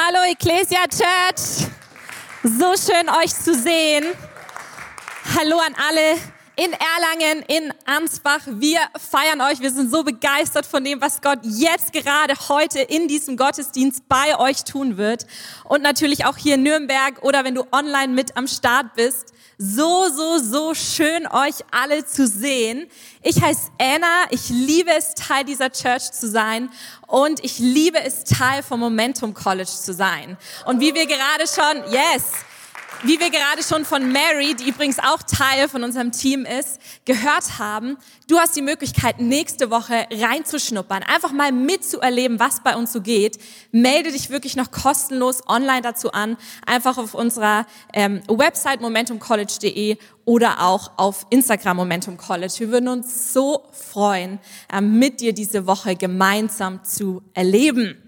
Hallo 0.00 0.20
Ecclesia 0.30 0.84
Church. 0.86 1.66
So 2.44 2.74
schön 2.76 3.08
euch 3.20 3.34
zu 3.34 3.52
sehen. 3.52 4.04
Hallo 5.36 5.58
an 5.58 5.74
alle 5.74 6.20
in 6.58 6.72
Erlangen, 6.72 7.44
in 7.46 7.72
Ansbach. 7.84 8.40
Wir 8.44 8.80
feiern 8.96 9.40
euch. 9.40 9.60
Wir 9.60 9.70
sind 9.70 9.92
so 9.92 10.02
begeistert 10.02 10.66
von 10.66 10.82
dem, 10.82 11.00
was 11.00 11.22
Gott 11.22 11.38
jetzt 11.44 11.92
gerade 11.92 12.34
heute 12.48 12.80
in 12.80 13.06
diesem 13.06 13.36
Gottesdienst 13.36 14.08
bei 14.08 14.36
euch 14.40 14.64
tun 14.64 14.96
wird. 14.96 15.24
Und 15.62 15.82
natürlich 15.82 16.24
auch 16.24 16.36
hier 16.36 16.56
in 16.56 16.64
Nürnberg 16.64 17.22
oder 17.22 17.44
wenn 17.44 17.54
du 17.54 17.64
online 17.70 18.12
mit 18.12 18.36
am 18.36 18.48
Start 18.48 18.94
bist. 18.96 19.32
So, 19.56 20.08
so, 20.08 20.38
so 20.38 20.74
schön 20.74 21.28
euch 21.28 21.54
alle 21.70 22.04
zu 22.04 22.26
sehen. 22.26 22.88
Ich 23.22 23.40
heiße 23.40 23.70
Anna. 23.80 24.24
Ich 24.30 24.48
liebe 24.48 24.90
es, 24.90 25.14
Teil 25.14 25.44
dieser 25.44 25.70
Church 25.70 26.10
zu 26.10 26.28
sein. 26.28 26.70
Und 27.06 27.44
ich 27.44 27.60
liebe 27.60 28.00
es, 28.02 28.24
Teil 28.24 28.64
vom 28.64 28.80
Momentum 28.80 29.32
College 29.32 29.70
zu 29.70 29.92
sein. 29.92 30.36
Und 30.66 30.80
wie 30.80 30.92
wir 30.92 31.06
gerade 31.06 31.46
schon, 31.46 31.92
yes, 31.92 32.24
wie 33.02 33.20
wir 33.20 33.30
gerade 33.30 33.62
schon 33.62 33.84
von 33.84 34.10
Mary, 34.10 34.54
die 34.54 34.68
übrigens 34.68 34.98
auch 34.98 35.22
Teil 35.22 35.68
von 35.68 35.84
unserem 35.84 36.10
Team 36.10 36.44
ist, 36.44 36.80
gehört 37.04 37.58
haben, 37.58 37.96
du 38.26 38.38
hast 38.38 38.56
die 38.56 38.62
Möglichkeit, 38.62 39.20
nächste 39.20 39.70
Woche 39.70 40.06
reinzuschnuppern, 40.10 41.04
einfach 41.04 41.32
mal 41.32 41.52
mitzuerleben, 41.52 42.40
was 42.40 42.60
bei 42.62 42.74
uns 42.74 42.92
so 42.92 43.00
geht. 43.00 43.38
Melde 43.70 44.10
dich 44.10 44.30
wirklich 44.30 44.56
noch 44.56 44.72
kostenlos 44.72 45.46
online 45.48 45.82
dazu 45.82 46.12
an, 46.12 46.36
einfach 46.66 46.98
auf 46.98 47.14
unserer 47.14 47.66
ähm, 47.92 48.20
Website 48.28 48.80
momentumcollege.de 48.80 49.96
oder 50.24 50.60
auch 50.60 50.90
auf 50.96 51.26
Instagram 51.30 51.76
Momentum 51.76 52.16
College. 52.16 52.54
Wir 52.58 52.70
würden 52.70 52.88
uns 52.88 53.32
so 53.32 53.64
freuen, 53.72 54.40
ähm, 54.72 54.98
mit 54.98 55.20
dir 55.20 55.32
diese 55.32 55.66
Woche 55.66 55.94
gemeinsam 55.94 56.84
zu 56.84 57.22
erleben. 57.32 58.07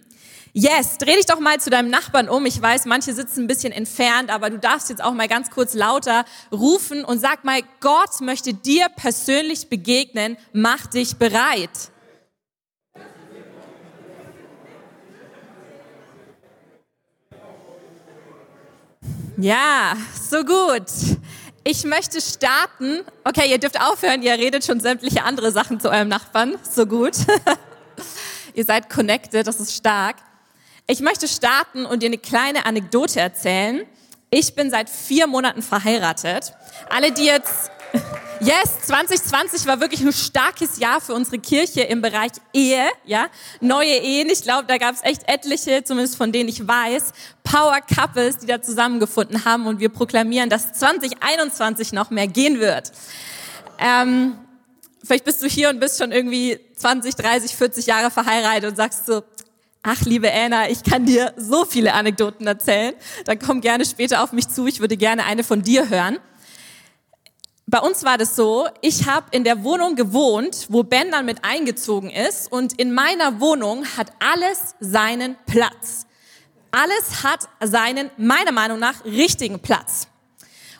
Yes, 0.52 0.98
dreh 0.98 1.14
dich 1.14 1.26
doch 1.26 1.38
mal 1.38 1.60
zu 1.60 1.70
deinem 1.70 1.90
Nachbarn 1.90 2.28
um. 2.28 2.44
Ich 2.44 2.60
weiß, 2.60 2.84
manche 2.86 3.14
sitzen 3.14 3.44
ein 3.44 3.46
bisschen 3.46 3.72
entfernt, 3.72 4.30
aber 4.30 4.50
du 4.50 4.58
darfst 4.58 4.90
jetzt 4.90 5.02
auch 5.02 5.12
mal 5.12 5.28
ganz 5.28 5.50
kurz 5.50 5.74
lauter 5.74 6.24
rufen 6.50 7.04
und 7.04 7.20
sag 7.20 7.44
mal, 7.44 7.60
Gott 7.80 8.20
möchte 8.20 8.52
dir 8.52 8.88
persönlich 8.88 9.68
begegnen. 9.68 10.36
Mach 10.52 10.86
dich 10.86 11.16
bereit. 11.16 11.70
Ja, 19.36 19.96
so 20.28 20.44
gut. 20.44 20.82
Ich 21.62 21.84
möchte 21.84 22.20
starten. 22.20 23.02
Okay, 23.22 23.48
ihr 23.48 23.58
dürft 23.58 23.80
aufhören, 23.80 24.22
ihr 24.22 24.32
redet 24.32 24.64
schon 24.64 24.80
sämtliche 24.80 25.22
andere 25.22 25.52
Sachen 25.52 25.78
zu 25.78 25.90
eurem 25.90 26.08
Nachbarn. 26.08 26.58
So 26.68 26.86
gut. 26.86 27.12
ihr 28.54 28.64
seid 28.64 28.90
connected, 28.90 29.46
das 29.46 29.60
ist 29.60 29.76
stark. 29.76 30.16
Ich 30.90 30.98
möchte 30.98 31.28
starten 31.28 31.86
und 31.86 32.02
dir 32.02 32.06
eine 32.06 32.18
kleine 32.18 32.66
Anekdote 32.66 33.20
erzählen. 33.20 33.82
Ich 34.28 34.56
bin 34.56 34.72
seit 34.72 34.90
vier 34.90 35.28
Monaten 35.28 35.62
verheiratet. 35.62 36.52
Alle, 36.88 37.12
die 37.12 37.26
jetzt, 37.26 37.70
yes, 38.40 38.88
2020 38.88 39.66
war 39.66 39.78
wirklich 39.78 40.00
ein 40.00 40.12
starkes 40.12 40.80
Jahr 40.80 41.00
für 41.00 41.14
unsere 41.14 41.38
Kirche 41.38 41.82
im 41.82 42.02
Bereich 42.02 42.32
Ehe, 42.52 42.88
ja. 43.04 43.28
Neue 43.60 43.98
Ehen, 43.98 44.30
ich 44.30 44.42
glaube, 44.42 44.64
da 44.66 44.78
gab 44.78 44.96
es 44.96 45.04
echt 45.04 45.28
etliche, 45.28 45.84
zumindest 45.84 46.16
von 46.16 46.32
denen 46.32 46.48
ich 46.48 46.66
weiß, 46.66 47.12
Power 47.44 47.78
Couples, 47.82 48.38
die 48.38 48.46
da 48.46 48.60
zusammengefunden 48.60 49.44
haben 49.44 49.68
und 49.68 49.78
wir 49.78 49.90
proklamieren, 49.90 50.50
dass 50.50 50.72
2021 50.72 51.92
noch 51.92 52.10
mehr 52.10 52.26
gehen 52.26 52.58
wird. 52.58 52.90
Ähm, 53.78 54.36
vielleicht 55.04 55.24
bist 55.24 55.40
du 55.40 55.46
hier 55.46 55.70
und 55.70 55.78
bist 55.78 55.98
schon 55.98 56.10
irgendwie 56.10 56.58
20, 56.74 57.14
30, 57.14 57.54
40 57.54 57.86
Jahre 57.86 58.10
verheiratet 58.10 58.70
und 58.70 58.76
sagst 58.76 59.06
so, 59.06 59.22
Ach, 59.82 60.02
liebe 60.02 60.30
Anna, 60.30 60.68
ich 60.68 60.82
kann 60.82 61.06
dir 61.06 61.32
so 61.38 61.64
viele 61.64 61.94
Anekdoten 61.94 62.46
erzählen. 62.46 62.94
Dann 63.24 63.38
komm 63.38 63.62
gerne 63.62 63.86
später 63.86 64.22
auf 64.22 64.32
mich 64.32 64.46
zu. 64.46 64.66
Ich 64.66 64.80
würde 64.80 64.98
gerne 64.98 65.24
eine 65.24 65.42
von 65.42 65.62
dir 65.62 65.88
hören. 65.88 66.18
Bei 67.66 67.78
uns 67.78 68.04
war 68.04 68.18
das 68.18 68.36
so, 68.36 68.68
ich 68.82 69.06
habe 69.06 69.28
in 69.30 69.42
der 69.42 69.64
Wohnung 69.64 69.96
gewohnt, 69.96 70.66
wo 70.68 70.82
Ben 70.82 71.10
dann 71.10 71.24
mit 71.24 71.46
eingezogen 71.46 72.10
ist. 72.10 72.52
Und 72.52 72.78
in 72.78 72.92
meiner 72.92 73.40
Wohnung 73.40 73.86
hat 73.96 74.12
alles 74.18 74.74
seinen 74.80 75.36
Platz. 75.46 76.04
Alles 76.72 77.24
hat 77.24 77.48
seinen, 77.62 78.10
meiner 78.18 78.52
Meinung 78.52 78.80
nach, 78.80 79.02
richtigen 79.06 79.60
Platz. 79.60 80.08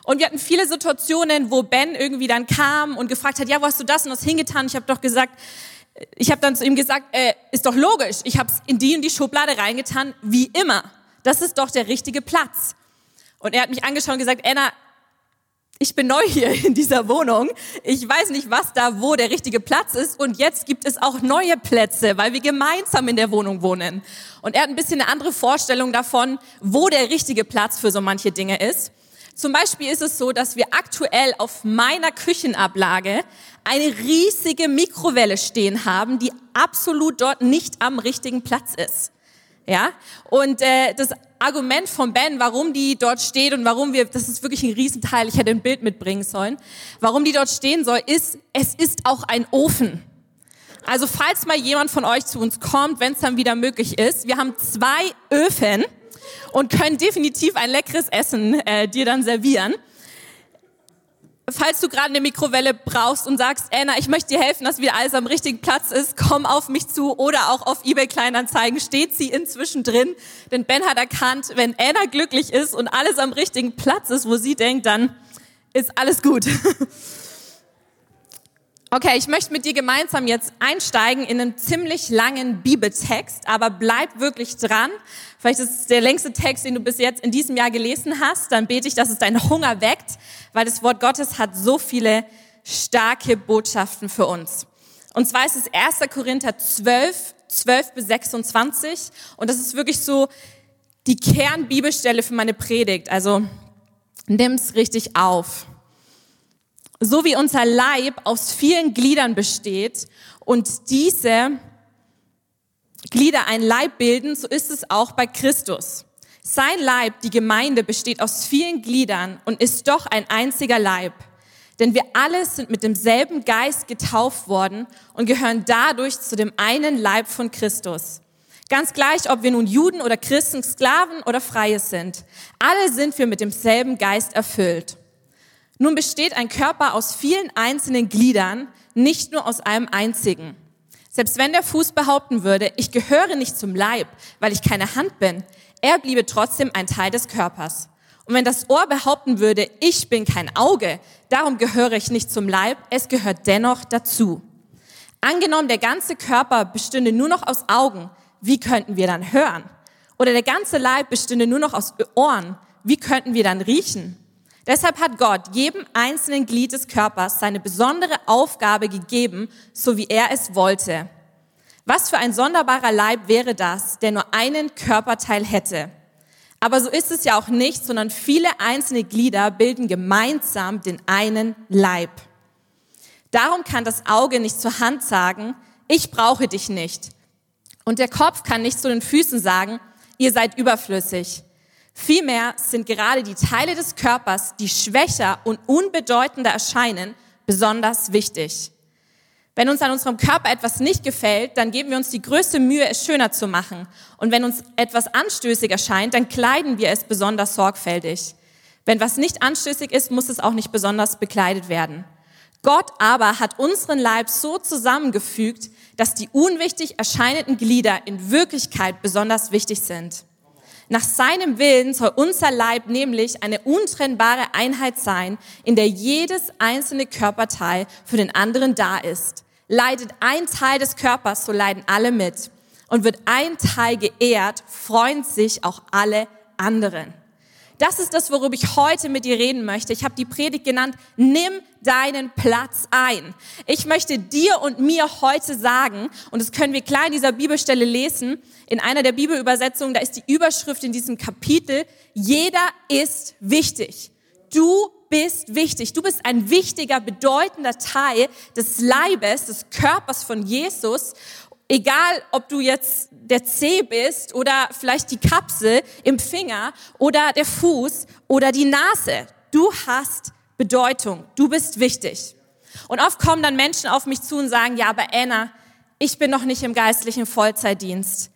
Und 0.03 0.19
wir 0.19 0.27
hatten 0.27 0.37
viele 0.37 0.67
Situationen, 0.67 1.49
wo 1.49 1.63
Ben 1.63 1.95
irgendwie 1.95 2.27
dann 2.27 2.45
kam 2.45 2.97
und 2.97 3.07
gefragt 3.07 3.39
hat, 3.39 3.49
ja, 3.49 3.59
wo 3.61 3.65
hast 3.65 3.79
du 3.79 3.83
das 3.83 4.03
und 4.03 4.11
das 4.11 4.23
hingetan? 4.23 4.67
Ich 4.67 4.75
habe 4.75 4.85
doch 4.85 5.01
gesagt, 5.01 5.39
ich 6.15 6.31
habe 6.31 6.41
dann 6.41 6.55
zu 6.55 6.65
ihm 6.65 6.75
gesagt, 6.75 7.05
äh, 7.11 7.33
ist 7.51 7.65
doch 7.65 7.75
logisch, 7.75 8.17
ich 8.23 8.37
habe 8.37 8.49
es 8.49 8.61
in 8.67 8.77
die 8.79 8.95
und 8.95 9.01
die 9.01 9.09
Schublade 9.09 9.57
reingetan, 9.57 10.13
wie 10.21 10.45
immer. 10.47 10.83
Das 11.23 11.41
ist 11.41 11.57
doch 11.57 11.69
der 11.69 11.87
richtige 11.87 12.21
Platz. 12.21 12.75
Und 13.39 13.53
er 13.53 13.63
hat 13.63 13.69
mich 13.69 13.83
angeschaut 13.83 14.13
und 14.13 14.19
gesagt, 14.19 14.45
Anna, 14.45 14.71
ich 15.81 15.95
bin 15.95 16.05
neu 16.07 16.21
hier 16.27 16.51
in 16.65 16.73
dieser 16.75 17.07
Wohnung. 17.07 17.49
Ich 17.83 18.07
weiß 18.07 18.29
nicht, 18.29 18.49
was 18.51 18.71
da 18.73 19.01
wo 19.01 19.15
der 19.15 19.31
richtige 19.31 19.59
Platz 19.59 19.95
ist. 19.95 20.19
Und 20.19 20.37
jetzt 20.37 20.67
gibt 20.67 20.85
es 20.85 21.01
auch 21.01 21.21
neue 21.21 21.57
Plätze, 21.57 22.17
weil 22.17 22.33
wir 22.33 22.39
gemeinsam 22.39 23.07
in 23.07 23.15
der 23.15 23.31
Wohnung 23.31 23.63
wohnen. 23.63 24.03
Und 24.41 24.55
er 24.55 24.61
hat 24.61 24.69
ein 24.69 24.75
bisschen 24.75 25.01
eine 25.01 25.09
andere 25.09 25.33
Vorstellung 25.33 25.91
davon, 25.91 26.37
wo 26.59 26.87
der 26.87 27.09
richtige 27.09 27.43
Platz 27.43 27.79
für 27.79 27.91
so 27.91 27.99
manche 27.99 28.31
Dinge 28.31 28.61
ist. 28.61 28.91
Zum 29.41 29.53
Beispiel 29.53 29.91
ist 29.91 30.03
es 30.03 30.19
so, 30.19 30.31
dass 30.31 30.55
wir 30.55 30.65
aktuell 30.69 31.33
auf 31.39 31.63
meiner 31.63 32.11
Küchenablage 32.11 33.23
eine 33.63 33.97
riesige 33.97 34.67
Mikrowelle 34.67 35.35
stehen 35.35 35.83
haben, 35.83 36.19
die 36.19 36.31
absolut 36.53 37.21
dort 37.21 37.41
nicht 37.41 37.73
am 37.79 37.97
richtigen 37.97 38.43
Platz 38.43 38.75
ist. 38.75 39.11
Ja, 39.65 39.93
und 40.29 40.61
äh, 40.61 40.93
das 40.93 41.09
Argument 41.39 41.89
von 41.89 42.13
Ben, 42.13 42.39
warum 42.39 42.71
die 42.71 42.95
dort 42.99 43.19
steht 43.19 43.55
und 43.55 43.65
warum 43.65 43.93
wir, 43.93 44.05
das 44.05 44.29
ist 44.29 44.43
wirklich 44.43 44.61
ein 44.61 44.73
Riesenteil, 44.73 45.27
ich 45.27 45.35
hätte 45.35 45.49
ein 45.49 45.61
Bild 45.61 45.81
mitbringen 45.81 46.21
sollen, 46.21 46.57
warum 46.99 47.25
die 47.25 47.31
dort 47.31 47.49
stehen 47.49 47.83
soll, 47.83 47.99
ist, 48.05 48.37
es 48.53 48.75
ist 48.75 48.99
auch 49.05 49.23
ein 49.23 49.47
Ofen. 49.49 50.03
Also 50.85 51.07
falls 51.07 51.47
mal 51.47 51.57
jemand 51.57 51.89
von 51.89 52.05
euch 52.05 52.27
zu 52.27 52.37
uns 52.37 52.59
kommt, 52.59 52.99
wenn 52.99 53.13
es 53.13 53.19
dann 53.21 53.37
wieder 53.37 53.55
möglich 53.55 53.97
ist, 53.97 54.27
wir 54.27 54.37
haben 54.37 54.53
zwei 54.57 55.15
Öfen 55.31 55.83
und 56.51 56.71
können 56.71 56.97
definitiv 56.97 57.55
ein 57.55 57.69
leckeres 57.69 58.07
Essen 58.09 58.59
äh, 58.61 58.87
dir 58.87 59.05
dann 59.05 59.23
servieren 59.23 59.75
falls 61.51 61.79
du 61.79 61.89
gerade 61.89 62.09
eine 62.09 62.21
Mikrowelle 62.21 62.73
brauchst 62.73 63.27
und 63.27 63.37
sagst, 63.37 63.65
Anna, 63.71 63.97
ich 63.97 64.07
möchte 64.07 64.29
dir 64.29 64.39
helfen, 64.39 64.65
dass 64.65 64.79
wieder 64.79 64.95
alles 64.95 65.13
am 65.13 65.25
richtigen 65.27 65.59
Platz 65.59 65.91
ist, 65.91 66.15
komm 66.17 66.45
auf 66.45 66.69
mich 66.69 66.87
zu 66.87 67.17
oder 67.17 67.51
auch 67.51 67.65
auf 67.65 67.85
eBay 67.85 68.07
Kleinanzeigen 68.07 68.79
steht 68.79 69.15
sie 69.15 69.29
inzwischen 69.29 69.83
drin. 69.83 70.15
Denn 70.51 70.65
Ben 70.65 70.83
hat 70.83 70.97
erkannt, 70.97 71.51
wenn 71.55 71.75
Anna 71.77 72.05
glücklich 72.09 72.53
ist 72.53 72.73
und 72.73 72.87
alles 72.87 73.17
am 73.17 73.33
richtigen 73.33 73.75
Platz 73.75 74.09
ist, 74.09 74.27
wo 74.27 74.37
sie 74.37 74.55
denkt, 74.55 74.85
dann 74.85 75.15
ist 75.73 75.97
alles 75.97 76.21
gut. 76.21 76.45
Okay, 78.93 79.17
ich 79.17 79.29
möchte 79.29 79.53
mit 79.53 79.63
dir 79.63 79.71
gemeinsam 79.71 80.27
jetzt 80.27 80.51
einsteigen 80.59 81.23
in 81.23 81.39
einen 81.39 81.57
ziemlich 81.57 82.09
langen 82.09 82.61
Bibeltext, 82.61 83.47
aber 83.47 83.69
bleib 83.69 84.19
wirklich 84.19 84.57
dran. 84.57 84.91
Vielleicht 85.41 85.59
ist 85.59 85.81
es 85.81 85.87
der 85.87 86.01
längste 86.01 86.31
Text, 86.31 86.65
den 86.65 86.75
du 86.75 86.81
bis 86.81 86.99
jetzt 86.99 87.23
in 87.23 87.31
diesem 87.31 87.57
Jahr 87.57 87.71
gelesen 87.71 88.19
hast. 88.19 88.51
Dann 88.51 88.67
bete 88.67 88.87
ich, 88.87 88.93
dass 88.93 89.09
es 89.09 89.17
deinen 89.17 89.49
Hunger 89.49 89.81
weckt, 89.81 90.19
weil 90.53 90.65
das 90.65 90.83
Wort 90.83 90.99
Gottes 90.99 91.39
hat 91.39 91.55
so 91.55 91.79
viele 91.79 92.23
starke 92.63 93.35
Botschaften 93.35 94.07
für 94.07 94.27
uns. 94.27 94.67
Und 95.15 95.27
zwar 95.27 95.47
ist 95.47 95.55
es 95.55 95.63
1. 95.73 96.07
Korinther 96.13 96.59
12, 96.59 97.33
12 97.47 97.93
bis 97.93 98.05
26. 98.05 98.99
Und 99.37 99.49
das 99.49 99.57
ist 99.57 99.73
wirklich 99.73 99.99
so 99.99 100.27
die 101.07 101.15
Kernbibelstelle 101.15 102.21
für 102.21 102.35
meine 102.35 102.53
Predigt. 102.53 103.09
Also 103.09 103.41
nimm's 104.27 104.75
richtig 104.75 105.15
auf 105.15 105.65
so 107.01 107.25
wie 107.25 107.35
unser 107.35 107.65
Leib 107.65 108.21
aus 108.25 108.53
vielen 108.53 108.93
Gliedern 108.93 109.33
besteht 109.33 110.07
und 110.39 110.89
diese 110.91 111.59
Glieder 113.09 113.47
ein 113.47 113.61
Leib 113.61 113.97
bilden, 113.97 114.35
so 114.35 114.47
ist 114.47 114.69
es 114.69 114.89
auch 114.89 115.13
bei 115.13 115.25
Christus. 115.25 116.05
Sein 116.43 116.79
Leib, 116.79 117.21
die 117.21 117.29
Gemeinde, 117.29 117.83
besteht 117.83 118.21
aus 118.21 118.45
vielen 118.45 118.81
Gliedern 118.81 119.41
und 119.45 119.61
ist 119.61 119.87
doch 119.87 120.05
ein 120.05 120.29
einziger 120.29 120.79
Leib. 120.79 121.13
Denn 121.79 121.95
wir 121.95 122.03
alle 122.13 122.45
sind 122.45 122.69
mit 122.69 122.83
demselben 122.83 123.43
Geist 123.43 123.87
getauft 123.87 124.47
worden 124.47 124.85
und 125.13 125.25
gehören 125.25 125.65
dadurch 125.65 126.19
zu 126.19 126.35
dem 126.35 126.53
einen 126.57 126.97
Leib 126.97 127.27
von 127.27 127.49
Christus. 127.49 128.21
Ganz 128.69 128.93
gleich, 128.93 129.29
ob 129.29 129.43
wir 129.43 129.51
nun 129.51 129.67
Juden 129.67 130.01
oder 130.01 130.15
Christen, 130.15 130.63
Sklaven 130.63 131.23
oder 131.23 131.41
Freie 131.41 131.79
sind. 131.79 132.23
Alle 132.59 132.91
sind 132.91 133.17
wir 133.17 133.27
mit 133.27 133.41
demselben 133.41 133.97
Geist 133.97 134.33
erfüllt. 134.33 134.97
Nun 135.77 135.95
besteht 135.95 136.37
ein 136.37 136.47
Körper 136.47 136.93
aus 136.93 137.15
vielen 137.15 137.51
einzelnen 137.55 138.07
Gliedern, 138.07 138.67
nicht 138.93 139.31
nur 139.31 139.47
aus 139.47 139.59
einem 139.59 139.87
einzigen. 139.91 140.55
Selbst 141.11 141.37
wenn 141.37 141.51
der 141.51 141.61
Fuß 141.61 141.91
behaupten 141.91 142.41
würde, 142.41 142.73
ich 142.77 142.89
gehöre 142.89 143.35
nicht 143.35 143.59
zum 143.59 143.75
Leib, 143.75 144.07
weil 144.39 144.51
ich 144.51 144.63
keine 144.63 144.95
Hand 144.95 145.19
bin, 145.19 145.43
er 145.81 145.99
bliebe 145.99 146.25
trotzdem 146.25 146.71
ein 146.73 146.87
Teil 146.87 147.11
des 147.11 147.27
Körpers. 147.27 147.89
Und 148.25 148.33
wenn 148.33 148.45
das 148.45 148.67
Ohr 148.67 148.87
behaupten 148.87 149.37
würde, 149.37 149.69
ich 149.79 150.09
bin 150.09 150.25
kein 150.25 150.55
Auge, 150.55 150.99
darum 151.29 151.59
gehöre 151.59 151.91
ich 151.91 152.09
nicht 152.09 152.31
zum 152.31 152.49
Leib, 152.49 152.77
es 152.89 153.09
gehört 153.09 153.45
dennoch 153.45 153.85
dazu. 153.85 154.41
Angenommen, 155.21 155.67
der 155.67 155.77
ganze 155.77 156.15
Körper 156.15 156.65
bestünde 156.65 157.11
nur 157.11 157.27
noch 157.27 157.45
aus 157.45 157.65
Augen, 157.67 158.09
wie 158.41 158.59
könnten 158.59 158.95
wir 158.95 159.05
dann 159.05 159.31
hören? 159.31 159.69
oder 160.21 160.33
der 160.33 160.43
ganze 160.43 160.77
Leib 160.77 161.09
bestünde 161.09 161.47
nur 161.47 161.57
noch 161.57 161.73
aus 161.73 161.95
Ohren, 162.13 162.55
wie 162.83 162.97
könnten 162.97 163.33
wir 163.33 163.43
dann 163.43 163.59
riechen? 163.59 164.20
Deshalb 164.67 164.99
hat 164.99 165.17
Gott 165.17 165.55
jedem 165.55 165.85
einzelnen 165.93 166.45
Glied 166.45 166.71
des 166.71 166.87
Körpers 166.87 167.39
seine 167.39 167.59
besondere 167.59 168.15
Aufgabe 168.27 168.89
gegeben, 168.89 169.49
so 169.73 169.97
wie 169.97 170.07
er 170.07 170.31
es 170.31 170.53
wollte. 170.53 171.09
Was 171.85 172.09
für 172.09 172.17
ein 172.17 172.33
sonderbarer 172.33 172.91
Leib 172.91 173.27
wäre 173.27 173.55
das, 173.55 173.97
der 173.99 174.11
nur 174.11 174.33
einen 174.33 174.75
Körperteil 174.75 175.43
hätte. 175.43 175.89
Aber 176.59 176.79
so 176.79 176.89
ist 176.89 177.09
es 177.09 177.23
ja 177.23 177.39
auch 177.39 177.47
nicht, 177.47 177.83
sondern 177.83 178.11
viele 178.11 178.47
einzelne 178.59 179.03
Glieder 179.03 179.49
bilden 179.49 179.87
gemeinsam 179.87 180.81
den 180.81 181.01
einen 181.07 181.55
Leib. 181.69 182.11
Darum 183.31 183.63
kann 183.63 183.83
das 183.83 184.05
Auge 184.05 184.39
nicht 184.39 184.61
zur 184.61 184.79
Hand 184.79 185.01
sagen, 185.01 185.55
ich 185.87 186.11
brauche 186.11 186.47
dich 186.47 186.69
nicht. 186.69 187.09
Und 187.83 187.97
der 187.97 188.09
Kopf 188.09 188.43
kann 188.43 188.61
nicht 188.61 188.79
zu 188.79 188.89
den 188.89 189.01
Füßen 189.01 189.39
sagen, 189.39 189.79
ihr 190.19 190.31
seid 190.31 190.57
überflüssig. 190.57 191.43
Vielmehr 192.03 192.55
sind 192.57 192.87
gerade 192.87 193.21
die 193.21 193.35
Teile 193.35 193.75
des 193.75 193.95
Körpers, 193.95 194.55
die 194.55 194.67
schwächer 194.67 195.37
und 195.43 195.59
unbedeutender 195.67 196.49
erscheinen, 196.49 197.13
besonders 197.45 198.11
wichtig. 198.11 198.71
Wenn 199.53 199.69
uns 199.69 199.83
an 199.83 199.91
unserem 199.91 200.17
Körper 200.17 200.49
etwas 200.49 200.79
nicht 200.79 201.03
gefällt, 201.03 201.57
dann 201.57 201.69
geben 201.69 201.91
wir 201.91 201.97
uns 201.97 202.09
die 202.09 202.21
größte 202.21 202.59
Mühe, 202.59 202.89
es 202.89 203.05
schöner 203.05 203.31
zu 203.31 203.47
machen. 203.47 203.87
Und 204.17 204.31
wenn 204.31 204.43
uns 204.43 204.63
etwas 204.77 205.13
anstößig 205.13 205.69
erscheint, 205.69 206.15
dann 206.15 206.27
kleiden 206.27 206.79
wir 206.79 206.89
es 206.89 207.03
besonders 207.03 207.53
sorgfältig. 207.53 208.33
Wenn 208.83 208.99
was 208.99 209.17
nicht 209.17 209.43
anstößig 209.43 209.91
ist, 209.91 210.09
muss 210.09 210.29
es 210.29 210.39
auch 210.39 210.53
nicht 210.53 210.71
besonders 210.71 211.19
bekleidet 211.19 211.69
werden. 211.69 212.03
Gott 212.63 212.89
aber 212.97 213.39
hat 213.39 213.59
unseren 213.59 213.99
Leib 213.99 214.27
so 214.27 214.57
zusammengefügt, 214.57 215.69
dass 215.97 216.15
die 216.15 216.29
unwichtig 216.31 216.97
erscheinenden 216.97 217.57
Glieder 217.57 218.07
in 218.07 218.31
Wirklichkeit 218.31 219.03
besonders 219.03 219.51
wichtig 219.51 219.81
sind. 219.81 220.25
Nach 220.91 221.01
seinem 221.01 221.57
Willen 221.57 221.93
soll 221.93 222.11
unser 222.17 222.51
Leib 222.51 222.87
nämlich 222.87 223.43
eine 223.43 223.61
untrennbare 223.61 224.53
Einheit 224.53 224.99
sein, 224.99 225.37
in 225.63 225.77
der 225.77 225.87
jedes 225.87 226.51
einzelne 226.59 227.05
Körperteil 227.05 227.87
für 228.03 228.17
den 228.17 228.35
anderen 228.35 228.75
da 228.75 228.97
ist. 228.97 229.45
Leidet 229.69 230.09
ein 230.19 230.47
Teil 230.47 230.79
des 230.79 230.97
Körpers, 230.97 231.45
so 231.45 231.53
leiden 231.53 231.85
alle 231.87 232.11
mit. 232.11 232.51
Und 232.89 233.05
wird 233.05 233.19
ein 233.23 233.57
Teil 233.57 233.95
geehrt, 233.95 234.65
freuen 234.67 235.23
sich 235.23 235.63
auch 235.63 235.81
alle 235.91 236.27
anderen. 236.57 237.13
Das 237.81 237.97
ist 237.97 238.13
das, 238.13 238.29
worüber 238.29 238.53
ich 238.53 238.75
heute 238.75 239.09
mit 239.09 239.25
dir 239.25 239.39
reden 239.39 239.65
möchte. 239.65 239.91
Ich 239.91 240.03
habe 240.03 240.13
die 240.13 240.23
Predigt 240.23 240.65
genannt, 240.65 240.93
nimm 241.17 241.51
deinen 241.81 242.29
Platz 242.29 242.87
ein. 242.91 243.33
Ich 243.65 243.87
möchte 243.87 244.19
dir 244.19 244.61
und 244.61 244.77
mir 244.77 245.09
heute 245.21 245.57
sagen, 245.57 246.11
und 246.29 246.39
das 246.39 246.51
können 246.51 246.73
wir 246.73 246.81
klar 246.81 247.07
in 247.07 247.11
dieser 247.11 247.31
Bibelstelle 247.31 247.83
lesen, 247.83 248.39
in 248.67 248.79
einer 248.79 249.01
der 249.01 249.13
Bibelübersetzungen, 249.13 249.95
da 249.95 249.99
ist 249.99 250.11
die 250.11 250.31
Überschrift 250.31 250.83
in 250.83 250.91
diesem 250.91 251.17
Kapitel, 251.17 251.85
jeder 252.13 252.67
ist 252.87 253.33
wichtig. 253.39 254.11
Du 254.53 254.91
bist 255.11 255.53
wichtig. 255.53 255.93
Du 255.93 256.01
bist 256.01 256.25
ein 256.25 256.49
wichtiger, 256.49 256.99
bedeutender 256.99 257.77
Teil 257.77 258.27
des 258.55 258.79
Leibes, 258.79 259.45
des 259.45 259.65
Körpers 259.69 260.23
von 260.23 260.43
Jesus. 260.43 261.13
Egal, 261.71 262.21
ob 262.33 262.49
du 262.49 262.59
jetzt 262.59 263.07
der 263.11 263.45
Zeh 263.45 263.81
bist 263.81 264.35
oder 264.35 264.67
vielleicht 264.77 265.09
die 265.09 265.15
Kapsel 265.15 265.81
im 266.03 266.19
Finger 266.19 266.73
oder 266.99 267.31
der 267.31 267.45
Fuß 267.45 268.07
oder 268.27 268.51
die 268.51 268.65
Nase. 268.65 269.25
Du 269.51 269.71
hast 269.87 270.33
Bedeutung. 270.57 271.23
Du 271.37 271.47
bist 271.47 271.79
wichtig. 271.79 272.35
Und 272.89 272.99
oft 272.99 273.19
kommen 273.19 273.41
dann 273.41 273.55
Menschen 273.55 273.89
auf 273.89 274.05
mich 274.05 274.21
zu 274.21 274.35
und 274.35 274.49
sagen, 274.49 274.75
ja, 274.75 274.89
aber 274.89 275.13
Anna, 275.13 275.49
ich 275.97 276.17
bin 276.17 276.29
noch 276.29 276.43
nicht 276.43 276.61
im 276.63 276.73
geistlichen 276.73 277.25
Vollzeitdienst. 277.25 278.31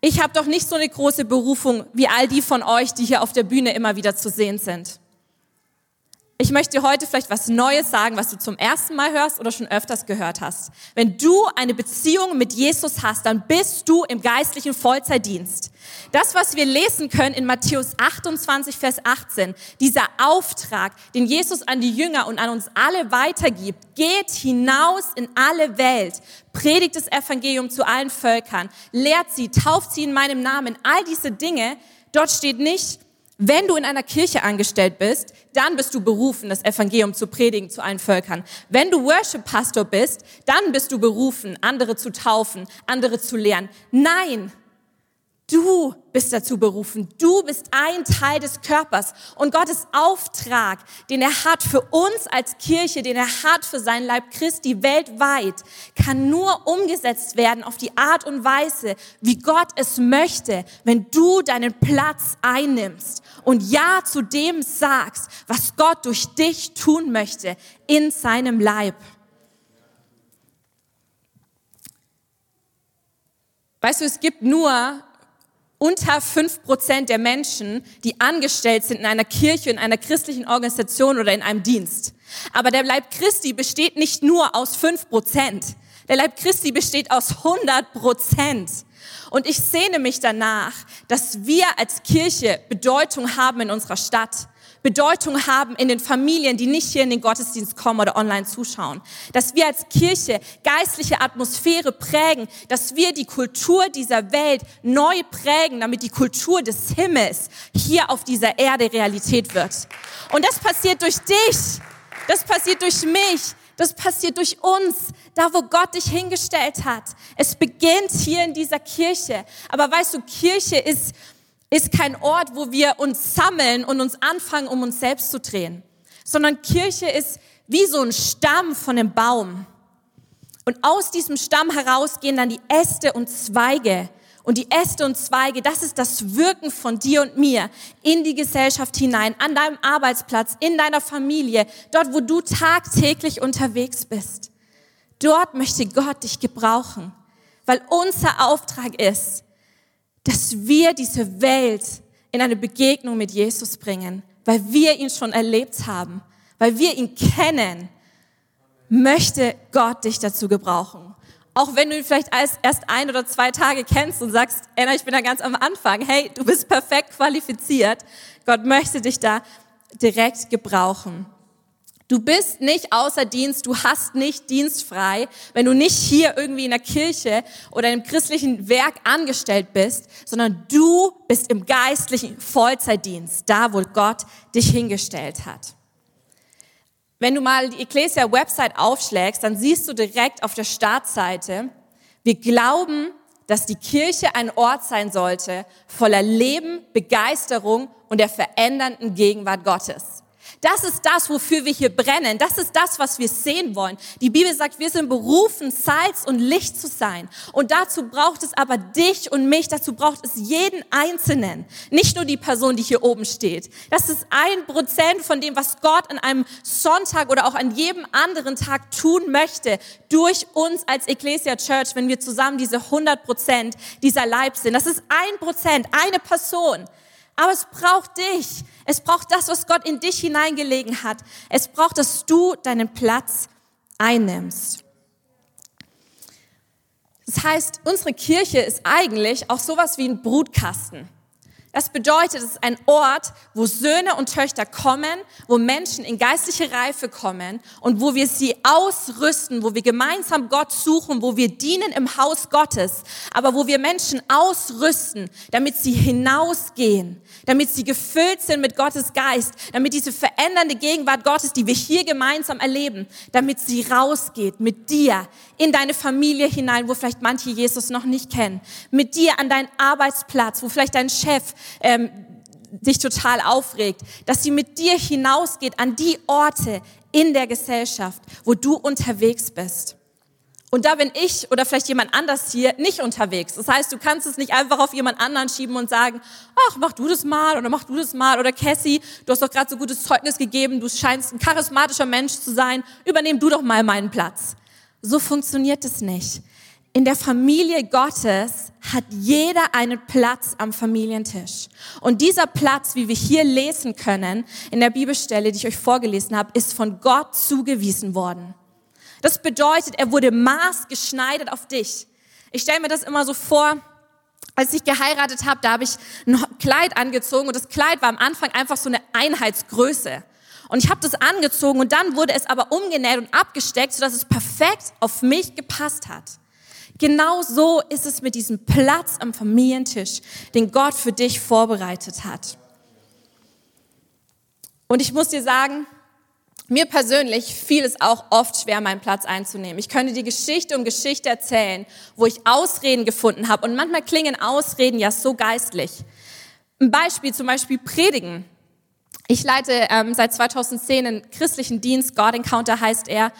Ich 0.00 0.20
habe 0.20 0.32
doch 0.32 0.46
nicht 0.46 0.68
so 0.68 0.74
eine 0.74 0.88
große 0.88 1.24
Berufung 1.24 1.86
wie 1.92 2.08
all 2.08 2.26
die 2.26 2.42
von 2.42 2.64
euch, 2.64 2.92
die 2.92 3.04
hier 3.04 3.22
auf 3.22 3.32
der 3.32 3.44
Bühne 3.44 3.72
immer 3.72 3.94
wieder 3.94 4.16
zu 4.16 4.28
sehen 4.30 4.58
sind. 4.58 4.98
Ich 6.42 6.50
möchte 6.50 6.80
dir 6.80 6.82
heute 6.82 7.06
vielleicht 7.06 7.30
was 7.30 7.46
Neues 7.46 7.92
sagen, 7.92 8.16
was 8.16 8.30
du 8.30 8.36
zum 8.36 8.58
ersten 8.58 8.96
Mal 8.96 9.12
hörst 9.12 9.38
oder 9.38 9.52
schon 9.52 9.68
öfters 9.68 10.06
gehört 10.06 10.40
hast. 10.40 10.72
Wenn 10.96 11.16
du 11.16 11.46
eine 11.54 11.72
Beziehung 11.72 12.36
mit 12.36 12.52
Jesus 12.52 13.04
hast, 13.04 13.26
dann 13.26 13.44
bist 13.46 13.88
du 13.88 14.02
im 14.02 14.20
geistlichen 14.20 14.74
Vollzeitdienst. 14.74 15.70
Das, 16.10 16.34
was 16.34 16.56
wir 16.56 16.64
lesen 16.64 17.10
können 17.10 17.32
in 17.32 17.46
Matthäus 17.46 17.92
28, 17.96 18.76
Vers 18.76 18.96
18, 19.04 19.54
dieser 19.78 20.08
Auftrag, 20.20 20.94
den 21.14 21.26
Jesus 21.26 21.62
an 21.62 21.80
die 21.80 21.94
Jünger 21.94 22.26
und 22.26 22.40
an 22.40 22.50
uns 22.50 22.66
alle 22.74 23.12
weitergibt, 23.12 23.94
geht 23.94 24.32
hinaus 24.32 25.12
in 25.14 25.28
alle 25.36 25.78
Welt, 25.78 26.14
predigt 26.52 26.96
das 26.96 27.06
Evangelium 27.06 27.70
zu 27.70 27.86
allen 27.86 28.10
Völkern, 28.10 28.68
lehrt 28.90 29.30
sie, 29.30 29.48
tauft 29.48 29.92
sie 29.92 30.02
in 30.02 30.12
meinem 30.12 30.42
Namen, 30.42 30.76
all 30.82 31.04
diese 31.04 31.30
Dinge, 31.30 31.76
dort 32.10 32.32
steht 32.32 32.58
nicht, 32.58 32.98
wenn 33.44 33.66
du 33.66 33.74
in 33.74 33.84
einer 33.84 34.04
Kirche 34.04 34.44
angestellt 34.44 35.00
bist, 35.00 35.34
dann 35.52 35.74
bist 35.74 35.92
du 35.94 36.00
berufen, 36.00 36.48
das 36.48 36.64
Evangelium 36.64 37.12
zu 37.12 37.26
predigen 37.26 37.70
zu 37.70 37.82
allen 37.82 37.98
Völkern. 37.98 38.44
Wenn 38.68 38.90
du 38.92 39.02
Worship-Pastor 39.02 39.84
bist, 39.84 40.24
dann 40.46 40.70
bist 40.70 40.92
du 40.92 41.00
berufen, 41.00 41.58
andere 41.60 41.96
zu 41.96 42.12
taufen, 42.12 42.68
andere 42.86 43.20
zu 43.20 43.36
lehren. 43.36 43.68
Nein, 43.90 44.52
Du 45.52 45.94
bist 46.14 46.32
dazu 46.32 46.56
berufen. 46.56 47.10
Du 47.18 47.42
bist 47.42 47.66
ein 47.72 48.04
Teil 48.04 48.40
des 48.40 48.62
Körpers. 48.62 49.12
Und 49.36 49.52
Gottes 49.52 49.86
Auftrag, 49.92 50.78
den 51.10 51.20
er 51.20 51.44
hat 51.44 51.62
für 51.62 51.82
uns 51.90 52.26
als 52.30 52.56
Kirche, 52.56 53.02
den 53.02 53.16
er 53.16 53.26
hat 53.26 53.62
für 53.62 53.78
sein 53.78 54.04
Leib 54.04 54.30
Christi 54.30 54.82
weltweit, 54.82 55.56
kann 55.94 56.30
nur 56.30 56.66
umgesetzt 56.66 57.36
werden 57.36 57.64
auf 57.64 57.76
die 57.76 57.94
Art 57.98 58.24
und 58.24 58.44
Weise, 58.44 58.96
wie 59.20 59.38
Gott 59.38 59.68
es 59.76 59.98
möchte, 59.98 60.64
wenn 60.84 61.10
du 61.10 61.42
deinen 61.42 61.74
Platz 61.74 62.38
einnimmst 62.40 63.22
und 63.44 63.62
Ja 63.62 64.00
zu 64.06 64.22
dem 64.22 64.62
sagst, 64.62 65.28
was 65.48 65.76
Gott 65.76 66.06
durch 66.06 66.28
dich 66.34 66.72
tun 66.72 67.12
möchte 67.12 67.58
in 67.86 68.10
seinem 68.10 68.58
Leib. 68.58 68.94
Weißt 73.82 74.00
du, 74.00 74.06
es 74.06 74.18
gibt 74.18 74.40
nur 74.40 75.02
unter 75.82 76.20
fünf 76.20 76.62
Prozent 76.62 77.08
der 77.08 77.18
Menschen, 77.18 77.84
die 78.04 78.20
angestellt 78.20 78.84
sind 78.84 79.00
in 79.00 79.06
einer 79.06 79.24
Kirche, 79.24 79.68
in 79.68 79.78
einer 79.78 79.96
christlichen 79.96 80.46
Organisation 80.46 81.18
oder 81.18 81.34
in 81.34 81.42
einem 81.42 81.64
Dienst. 81.64 82.14
Aber 82.52 82.70
der 82.70 82.84
Leib 82.84 83.10
Christi 83.10 83.52
besteht 83.52 83.96
nicht 83.96 84.22
nur 84.22 84.54
aus 84.54 84.76
fünf 84.76 85.08
Prozent. 85.08 85.64
Der 86.08 86.14
Leib 86.14 86.36
Christi 86.36 86.70
besteht 86.70 87.10
aus 87.10 87.38
100 87.38 87.94
Prozent. 87.94 88.70
Und 89.30 89.44
ich 89.44 89.58
sehne 89.58 89.98
mich 89.98 90.20
danach, 90.20 90.72
dass 91.08 91.46
wir 91.46 91.66
als 91.76 92.04
Kirche 92.04 92.60
Bedeutung 92.68 93.36
haben 93.36 93.62
in 93.62 93.70
unserer 93.72 93.96
Stadt. 93.96 94.46
Bedeutung 94.82 95.46
haben 95.46 95.76
in 95.76 95.88
den 95.88 96.00
Familien, 96.00 96.56
die 96.56 96.66
nicht 96.66 96.88
hier 96.88 97.02
in 97.02 97.10
den 97.10 97.20
Gottesdienst 97.20 97.76
kommen 97.76 98.00
oder 98.00 98.16
online 98.16 98.46
zuschauen. 98.46 99.00
Dass 99.32 99.54
wir 99.54 99.66
als 99.66 99.86
Kirche 99.88 100.40
geistliche 100.64 101.20
Atmosphäre 101.20 101.92
prägen, 101.92 102.48
dass 102.68 102.96
wir 102.96 103.12
die 103.12 103.24
Kultur 103.24 103.88
dieser 103.88 104.32
Welt 104.32 104.62
neu 104.82 105.22
prägen, 105.30 105.80
damit 105.80 106.02
die 106.02 106.08
Kultur 106.08 106.62
des 106.62 106.90
Himmels 106.96 107.48
hier 107.74 108.10
auf 108.10 108.24
dieser 108.24 108.58
Erde 108.58 108.92
Realität 108.92 109.54
wird. 109.54 109.88
Und 110.32 110.44
das 110.44 110.58
passiert 110.58 111.02
durch 111.02 111.18
dich, 111.18 111.80
das 112.26 112.44
passiert 112.44 112.82
durch 112.82 113.02
mich, 113.02 113.54
das 113.76 113.94
passiert 113.94 114.36
durch 114.36 114.58
uns, 114.62 115.08
da 115.34 115.48
wo 115.52 115.62
Gott 115.62 115.94
dich 115.94 116.04
hingestellt 116.04 116.84
hat. 116.84 117.04
Es 117.36 117.54
beginnt 117.54 118.10
hier 118.12 118.44
in 118.44 118.54
dieser 118.54 118.78
Kirche. 118.78 119.44
Aber 119.68 119.90
weißt 119.90 120.14
du, 120.14 120.20
Kirche 120.20 120.76
ist 120.76 121.14
ist 121.72 121.90
kein 121.90 122.20
Ort, 122.20 122.54
wo 122.54 122.70
wir 122.70 122.94
uns 122.98 123.34
sammeln 123.34 123.84
und 123.84 124.00
uns 124.00 124.20
anfangen, 124.20 124.68
um 124.68 124.82
uns 124.82 125.00
selbst 125.00 125.30
zu 125.30 125.40
drehen, 125.40 125.82
sondern 126.22 126.60
Kirche 126.60 127.08
ist 127.08 127.40
wie 127.66 127.86
so 127.86 128.02
ein 128.02 128.12
Stamm 128.12 128.74
von 128.74 128.98
einem 128.98 129.12
Baum. 129.12 129.66
Und 130.66 130.76
aus 130.82 131.10
diesem 131.10 131.36
Stamm 131.36 131.70
heraus 131.70 132.20
gehen 132.20 132.36
dann 132.36 132.50
die 132.50 132.60
Äste 132.68 133.14
und 133.14 133.28
Zweige. 133.28 134.10
Und 134.44 134.58
die 134.58 134.68
Äste 134.70 135.06
und 135.06 135.16
Zweige, 135.16 135.62
das 135.62 135.82
ist 135.82 135.98
das 135.98 136.34
Wirken 136.34 136.70
von 136.70 136.98
dir 136.98 137.22
und 137.22 137.38
mir 137.38 137.70
in 138.02 138.22
die 138.22 138.34
Gesellschaft 138.34 138.96
hinein, 138.96 139.34
an 139.38 139.54
deinem 139.54 139.78
Arbeitsplatz, 139.80 140.56
in 140.60 140.76
deiner 140.76 141.00
Familie, 141.00 141.66
dort, 141.90 142.12
wo 142.12 142.20
du 142.20 142.42
tagtäglich 142.42 143.40
unterwegs 143.40 144.04
bist. 144.04 144.50
Dort 145.20 145.54
möchte 145.54 145.86
Gott 145.86 146.22
dich 146.22 146.38
gebrauchen, 146.38 147.12
weil 147.64 147.80
unser 147.88 148.46
Auftrag 148.46 149.00
ist, 149.00 149.44
dass 150.24 150.66
wir 150.66 150.92
diese 150.94 151.40
Welt 151.40 151.84
in 152.30 152.40
eine 152.40 152.56
Begegnung 152.56 153.16
mit 153.16 153.30
Jesus 153.30 153.76
bringen, 153.76 154.22
weil 154.44 154.60
wir 154.72 154.98
ihn 154.98 155.10
schon 155.10 155.32
erlebt 155.32 155.86
haben, 155.86 156.22
weil 156.58 156.78
wir 156.78 156.94
ihn 156.96 157.14
kennen, 157.14 157.88
möchte 158.88 159.54
Gott 159.72 160.04
dich 160.04 160.18
dazu 160.18 160.48
gebrauchen. 160.48 161.14
Auch 161.54 161.76
wenn 161.76 161.90
du 161.90 161.98
ihn 161.98 162.04
vielleicht 162.04 162.30
erst 162.32 162.88
ein 162.88 163.10
oder 163.10 163.26
zwei 163.26 163.50
Tage 163.50 163.84
kennst 163.84 164.22
und 164.22 164.32
sagst, 164.32 164.64
Anna, 164.76 164.94
ich 164.94 165.04
bin 165.04 165.12
da 165.12 165.20
ganz 165.20 165.42
am 165.42 165.54
Anfang. 165.54 166.00
Hey, 166.00 166.30
du 166.34 166.44
bist 166.44 166.66
perfekt 166.66 167.10
qualifiziert. 167.16 167.98
Gott 168.46 168.64
möchte 168.64 169.02
dich 169.02 169.18
da 169.18 169.42
direkt 170.00 170.48
gebrauchen. 170.48 171.26
Du 172.12 172.20
bist 172.20 172.60
nicht 172.60 172.92
außer 172.92 173.24
Dienst, 173.24 173.64
du 173.64 173.74
hast 173.74 174.14
nicht 174.14 174.50
dienstfrei, 174.50 175.28
wenn 175.54 175.64
du 175.64 175.72
nicht 175.72 175.96
hier 175.96 176.36
irgendwie 176.36 176.66
in 176.66 176.70
der 176.70 176.78
Kirche 176.78 177.42
oder 177.70 177.90
im 177.90 178.02
christlichen 178.02 178.68
Werk 178.68 178.96
angestellt 179.04 179.72
bist, 179.72 180.10
sondern 180.26 180.66
du 180.70 181.12
bist 181.26 181.50
im 181.50 181.64
geistlichen 181.64 182.38
Vollzeitdienst, 182.38 183.48
da 183.48 183.72
wo 183.72 183.80
Gott 183.94 184.26
dich 184.54 184.68
hingestellt 184.68 185.46
hat. 185.46 185.74
Wenn 187.18 187.34
du 187.34 187.40
mal 187.40 187.70
die 187.70 187.80
Ecclesia-Website 187.80 188.76
aufschlägst, 188.76 189.42
dann 189.42 189.56
siehst 189.56 189.88
du 189.88 189.94
direkt 189.94 190.42
auf 190.42 190.52
der 190.52 190.64
Startseite, 190.64 191.70
wir 192.24 192.34
glauben, 192.34 193.12
dass 193.46 193.64
die 193.64 193.76
Kirche 193.76 194.34
ein 194.34 194.50
Ort 194.50 194.84
sein 194.84 195.10
sollte 195.10 195.64
voller 195.86 196.20
Leben, 196.20 196.84
Begeisterung 196.92 197.88
und 198.10 198.18
der 198.18 198.28
verändernden 198.28 199.14
Gegenwart 199.14 199.64
Gottes. 199.64 200.21
Das 200.60 200.84
ist 200.84 201.00
das, 201.02 201.28
wofür 201.28 201.64
wir 201.64 201.72
hier 201.72 201.94
brennen. 201.94 202.38
Das 202.38 202.58
ist 202.58 202.74
das, 202.74 202.98
was 202.98 203.18
wir 203.18 203.28
sehen 203.28 203.74
wollen. 203.74 203.96
Die 204.20 204.30
Bibel 204.30 204.54
sagt, 204.54 204.78
wir 204.78 204.90
sind 204.90 205.08
berufen, 205.08 205.70
Salz 205.70 206.24
und 206.26 206.38
Licht 206.38 206.80
zu 206.80 206.88
sein. 206.88 207.28
Und 207.52 207.70
dazu 207.70 208.08
braucht 208.08 208.42
es 208.42 208.56
aber 208.56 208.78
dich 208.78 209.32
und 209.32 209.48
mich. 209.48 209.68
Dazu 209.68 209.94
braucht 209.94 210.24
es 210.24 210.32
jeden 210.36 210.84
Einzelnen. 210.90 211.64
Nicht 211.90 212.16
nur 212.16 212.24
die 212.24 212.36
Person, 212.36 212.76
die 212.76 212.82
hier 212.82 213.02
oben 213.02 213.24
steht. 213.24 213.70
Das 213.90 214.08
ist 214.08 214.26
ein 214.30 214.66
Prozent 214.66 215.22
von 215.22 215.40
dem, 215.40 215.56
was 215.56 215.80
Gott 215.80 216.10
an 216.10 216.18
einem 216.18 216.44
Sonntag 216.62 217.30
oder 217.30 217.46
auch 217.46 217.54
an 217.54 217.74
jedem 217.74 218.06
anderen 218.12 218.56
Tag 218.56 218.90
tun 218.90 219.30
möchte. 219.30 219.78
Durch 220.08 220.46
uns 220.54 220.86
als 220.86 221.06
Ecclesia 221.06 221.56
Church, 221.56 221.94
wenn 221.94 222.08
wir 222.08 222.20
zusammen 222.20 222.58
diese 222.58 222.76
100 222.76 223.24
Prozent 223.24 223.74
dieser 224.02 224.26
Leib 224.26 224.56
sind. 224.56 224.74
Das 224.74 224.86
ist 224.86 225.02
ein 225.08 225.38
Prozent, 225.38 225.86
eine 225.92 226.18
Person. 226.18 226.86
Aber 227.36 227.52
es 227.52 227.66
braucht 227.70 228.16
dich. 228.18 228.64
Es 228.84 229.00
braucht 229.00 229.32
das, 229.32 229.48
was 229.48 229.66
Gott 229.66 229.86
in 229.86 230.00
dich 230.00 230.18
hineingelegen 230.18 231.02
hat. 231.02 231.18
Es 231.48 231.68
braucht, 231.68 231.98
dass 231.98 232.26
du 232.26 232.54
deinen 232.62 232.92
Platz 232.92 233.48
einnimmst. 233.98 234.84
Das 237.26 237.44
heißt, 237.44 237.80
unsere 237.84 238.12
Kirche 238.12 238.58
ist 238.58 238.80
eigentlich 238.84 239.48
auch 239.48 239.58
sowas 239.58 239.96
wie 239.96 240.08
ein 240.08 240.22
Brutkasten. 240.22 241.08
Das 241.72 241.88
bedeutet, 241.88 242.34
es 242.34 242.44
ist 242.44 242.62
ein 242.62 242.76
Ort, 242.84 243.32
wo 243.54 243.64
Söhne 243.64 244.16
und 244.16 244.30
Töchter 244.30 244.66
kommen, 244.66 245.20
wo 245.48 245.56
Menschen 245.56 246.04
in 246.04 246.18
geistliche 246.18 246.70
Reife 246.70 247.08
kommen 247.08 247.60
und 247.80 247.98
wo 247.98 248.14
wir 248.14 248.26
sie 248.26 248.54
ausrüsten, 248.62 249.62
wo 249.62 249.74
wir 249.74 249.80
gemeinsam 249.80 250.50
Gott 250.50 250.70
suchen, 250.70 251.22
wo 251.22 251.34
wir 251.38 251.48
dienen 251.48 251.90
im 251.92 252.14
Haus 252.18 252.50
Gottes, 252.50 253.04
aber 253.32 253.54
wo 253.54 253.66
wir 253.66 253.78
Menschen 253.78 254.20
ausrüsten, 254.28 255.30
damit 255.50 255.76
sie 255.76 255.92
hinausgehen, 255.92 257.22
damit 257.46 257.70
sie 257.70 257.84
gefüllt 257.84 258.42
sind 258.42 258.60
mit 258.60 258.76
Gottes 258.76 259.14
Geist, 259.14 259.54
damit 259.72 259.94
diese 259.94 260.12
verändernde 260.12 260.74
Gegenwart 260.74 261.24
Gottes, 261.24 261.54
die 261.54 261.66
wir 261.66 261.74
hier 261.74 262.04
gemeinsam 262.04 262.60
erleben, 262.60 263.06
damit 263.32 263.58
sie 263.58 263.80
rausgeht 263.90 264.60
mit 264.60 264.90
dir 264.90 265.26
in 265.56 265.72
deine 265.72 265.94
Familie 265.94 266.48
hinein, 266.48 266.86
wo 266.86 266.92
vielleicht 266.92 267.22
manche 267.22 267.48
Jesus 267.48 267.88
noch 267.88 268.04
nicht 268.04 268.30
kennen, 268.30 268.60
mit 268.90 269.16
dir 269.16 269.40
an 269.40 269.48
deinen 269.48 269.68
Arbeitsplatz, 269.78 270.62
wo 270.62 270.68
vielleicht 270.68 270.94
dein 270.94 271.08
Chef 271.08 271.54
ähm, 271.80 272.10
dich 272.70 272.98
total 272.98 273.40
aufregt, 273.40 274.00
dass 274.26 274.42
sie 274.42 274.50
mit 274.50 274.78
dir 274.78 274.98
hinausgeht 274.98 275.78
an 275.78 275.96
die 275.96 276.18
Orte 276.26 276.80
in 277.12 277.34
der 277.34 277.46
Gesellschaft, 277.46 278.22
wo 278.44 278.54
du 278.54 278.74
unterwegs 278.74 279.50
bist. 279.50 279.96
Und 280.74 280.86
da 280.86 280.94
bin 280.94 281.12
ich 281.22 281.50
oder 281.50 281.66
vielleicht 281.66 281.88
jemand 281.88 282.14
anders 282.14 282.50
hier 282.50 282.72
nicht 282.78 283.02
unterwegs. 283.02 283.56
Das 283.56 283.68
heißt, 283.68 283.92
du 283.92 283.98
kannst 283.98 284.26
es 284.26 284.38
nicht 284.38 284.54
einfach 284.54 284.78
auf 284.78 284.94
jemand 284.94 285.20
anderen 285.20 285.50
schieben 285.50 285.76
und 285.76 285.90
sagen, 285.90 286.22
ach, 286.70 286.76
mach 286.78 286.92
du 286.92 287.06
das 287.08 287.24
mal 287.24 287.58
oder 287.58 287.68
mach 287.68 287.84
du 287.84 287.94
das 287.94 288.14
mal 288.14 288.40
oder 288.40 288.52
Cassie, 288.52 289.02
du 289.26 289.32
hast 289.32 289.42
doch 289.42 289.50
gerade 289.50 289.68
so 289.68 289.76
gutes 289.76 290.02
Zeugnis 290.02 290.38
gegeben, 290.38 290.80
du 290.80 290.88
scheinst 290.88 291.34
ein 291.34 291.38
charismatischer 291.38 292.06
Mensch 292.06 292.32
zu 292.32 292.54
sein, 292.54 292.82
übernehm 293.04 293.38
du 293.38 293.50
doch 293.50 293.60
mal 293.60 293.82
meinen 293.82 294.10
Platz. 294.10 294.56
So 295.02 295.18
funktioniert 295.18 295.84
es 295.84 296.00
nicht. 296.00 296.40
In 296.94 297.06
der 297.06 297.16
Familie 297.16 297.84
Gottes 297.84 298.70
hat 298.92 299.04
jeder 299.08 299.74
einen 299.74 300.04
Platz 300.06 300.54
am 300.58 300.74
Familientisch. 300.74 301.68
Und 302.02 302.20
dieser 302.20 302.46
Platz, 302.46 302.94
wie 302.94 303.08
wir 303.08 303.14
hier 303.14 303.44
lesen 303.44 303.96
können, 303.96 304.44
in 304.70 304.80
der 304.80 304.90
Bibelstelle, 304.90 305.50
die 305.52 305.56
ich 305.56 305.66
euch 305.66 305.78
vorgelesen 305.78 306.36
habe, 306.36 306.50
ist 306.52 306.74
von 306.74 307.00
Gott 307.00 307.34
zugewiesen 307.34 308.14
worden. 308.14 308.54
Das 309.22 309.40
bedeutet, 309.40 309.94
er 309.98 310.12
wurde 310.12 310.30
maßgeschneidert 310.30 311.50
auf 311.50 311.66
dich. 311.66 312.06
Ich 312.50 312.62
stelle 312.62 312.80
mir 312.80 312.88
das 312.88 313.04
immer 313.04 313.24
so 313.24 313.32
vor, 313.32 313.80
als 314.54 314.74
ich 314.74 314.84
geheiratet 314.84 315.46
habe, 315.46 315.60
da 315.62 315.72
habe 315.72 315.84
ich 315.84 315.92
ein 316.26 316.44
Kleid 316.58 316.98
angezogen 316.98 317.46
und 317.46 317.56
das 317.56 317.70
Kleid 317.70 318.02
war 318.02 318.10
am 318.10 318.18
Anfang 318.18 318.50
einfach 318.50 318.76
so 318.76 318.90
eine 318.90 319.00
Einheitsgröße. 319.14 320.22
Und 320.68 320.84
ich 320.84 320.90
habe 320.90 321.00
das 321.00 321.14
angezogen 321.14 321.80
und 321.80 321.92
dann 321.92 322.16
wurde 322.16 322.34
es 322.34 322.46
aber 322.46 322.70
umgenäht 322.70 323.16
und 323.16 323.32
abgesteckt, 323.32 323.94
sodass 323.94 324.12
es 324.12 324.26
perfekt 324.26 324.92
auf 325.00 325.22
mich 325.22 325.54
gepasst 325.54 326.08
hat. 326.08 326.41
Genau 327.02 327.42
so 327.42 327.82
ist 327.88 328.06
es 328.06 328.22
mit 328.22 328.36
diesem 328.36 328.64
Platz 328.64 329.16
am 329.18 329.34
Familientisch, 329.34 330.20
den 330.54 330.70
Gott 330.70 330.94
für 330.94 331.12
dich 331.12 331.40
vorbereitet 331.40 332.22
hat. 332.22 332.56
Und 334.86 335.02
ich 335.02 335.12
muss 335.12 335.30
dir 335.30 335.42
sagen, 335.42 335.84
mir 336.68 336.86
persönlich 336.86 337.56
fiel 337.56 337.82
es 337.82 338.00
auch 338.00 338.26
oft 338.30 338.56
schwer, 338.56 338.80
meinen 338.80 339.00
Platz 339.00 339.24
einzunehmen. 339.24 339.80
Ich 339.80 339.88
könnte 339.88 340.12
die 340.12 340.22
Geschichte 340.22 340.78
um 340.78 340.84
Geschichte 340.84 341.28
erzählen, 341.28 341.86
wo 342.14 342.26
ich 342.26 342.46
Ausreden 342.46 343.04
gefunden 343.04 343.48
habe. 343.48 343.66
Und 343.66 343.74
manchmal 343.74 344.02
klingen 344.02 344.40
Ausreden 344.40 345.00
ja 345.00 345.10
so 345.10 345.34
geistlich. 345.34 345.90
Ein 346.80 346.92
Beispiel 346.92 347.34
zum 347.34 347.48
Beispiel 347.48 347.78
Predigen. 347.78 348.44
Ich 349.26 349.42
leite 349.42 349.88
ähm, 349.90 350.14
seit 350.14 350.32
2010 350.34 351.04
einen 351.04 351.30
christlichen 351.32 351.80
Dienst, 351.80 352.14
God 352.14 352.36
Encounter 352.36 352.78
heißt 352.78 353.08
er. 353.08 353.32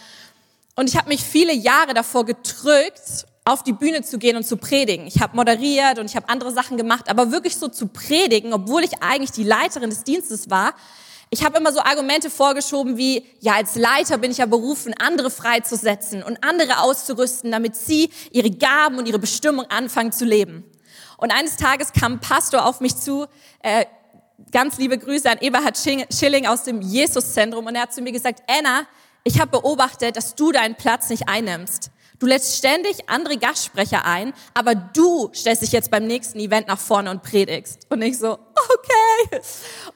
Und 0.74 0.88
ich 0.88 0.96
habe 0.96 1.10
mich 1.10 1.22
viele 1.22 1.52
Jahre 1.52 1.94
davor 1.94 2.26
gedrückt, 2.26 3.26
auf 3.44 3.64
die 3.64 3.72
Bühne 3.72 4.02
zu 4.02 4.18
gehen 4.18 4.36
und 4.36 4.46
zu 4.46 4.56
predigen. 4.56 5.06
Ich 5.06 5.20
habe 5.20 5.34
moderiert 5.34 5.98
und 5.98 6.06
ich 6.06 6.14
habe 6.14 6.28
andere 6.28 6.52
Sachen 6.52 6.76
gemacht, 6.76 7.08
aber 7.08 7.32
wirklich 7.32 7.56
so 7.56 7.68
zu 7.68 7.88
predigen, 7.88 8.52
obwohl 8.52 8.84
ich 8.84 9.02
eigentlich 9.02 9.32
die 9.32 9.42
Leiterin 9.42 9.90
des 9.90 10.04
Dienstes 10.04 10.48
war. 10.48 10.74
Ich 11.30 11.44
habe 11.44 11.58
immer 11.58 11.72
so 11.72 11.80
Argumente 11.80 12.30
vorgeschoben 12.30 12.98
wie, 12.98 13.26
ja, 13.40 13.54
als 13.54 13.74
Leiter 13.74 14.18
bin 14.18 14.30
ich 14.30 14.38
ja 14.38 14.46
berufen, 14.46 14.94
andere 14.98 15.30
freizusetzen 15.30 16.22
und 16.22 16.44
andere 16.44 16.80
auszurüsten, 16.80 17.50
damit 17.50 17.74
sie 17.74 18.10
ihre 18.30 18.50
Gaben 18.50 18.98
und 18.98 19.08
ihre 19.08 19.18
Bestimmung 19.18 19.64
anfangen 19.70 20.12
zu 20.12 20.24
leben. 20.24 20.62
Und 21.16 21.30
eines 21.30 21.56
Tages 21.56 21.92
kam 21.92 22.14
ein 22.14 22.20
Pastor 22.20 22.66
auf 22.66 22.80
mich 22.80 22.96
zu, 22.96 23.26
äh, 23.62 23.86
ganz 24.52 24.76
liebe 24.76 24.98
Grüße 24.98 25.30
an 25.30 25.38
Eberhard 25.40 25.78
Schilling 25.78 26.46
aus 26.46 26.64
dem 26.64 26.82
Jesuszentrum 26.82 27.66
und 27.66 27.74
er 27.74 27.82
hat 27.82 27.94
zu 27.94 28.02
mir 28.02 28.12
gesagt, 28.12 28.42
Anna, 28.46 28.86
ich 29.24 29.40
habe 29.40 29.52
beobachtet, 29.52 30.16
dass 30.16 30.34
du 30.34 30.52
deinen 30.52 30.74
Platz 30.74 31.08
nicht 31.08 31.28
einnimmst. 31.28 31.90
Du 32.22 32.28
lädst 32.28 32.56
ständig 32.56 33.08
andere 33.08 33.36
Gastsprecher 33.36 34.06
ein, 34.06 34.32
aber 34.54 34.76
du 34.76 35.32
stellst 35.34 35.62
dich 35.62 35.72
jetzt 35.72 35.90
beim 35.90 36.06
nächsten 36.06 36.38
Event 36.38 36.68
nach 36.68 36.78
vorne 36.78 37.10
und 37.10 37.24
predigst. 37.24 37.80
Und 37.88 38.00
ich 38.00 38.16
so, 38.16 38.38
okay. 38.68 39.40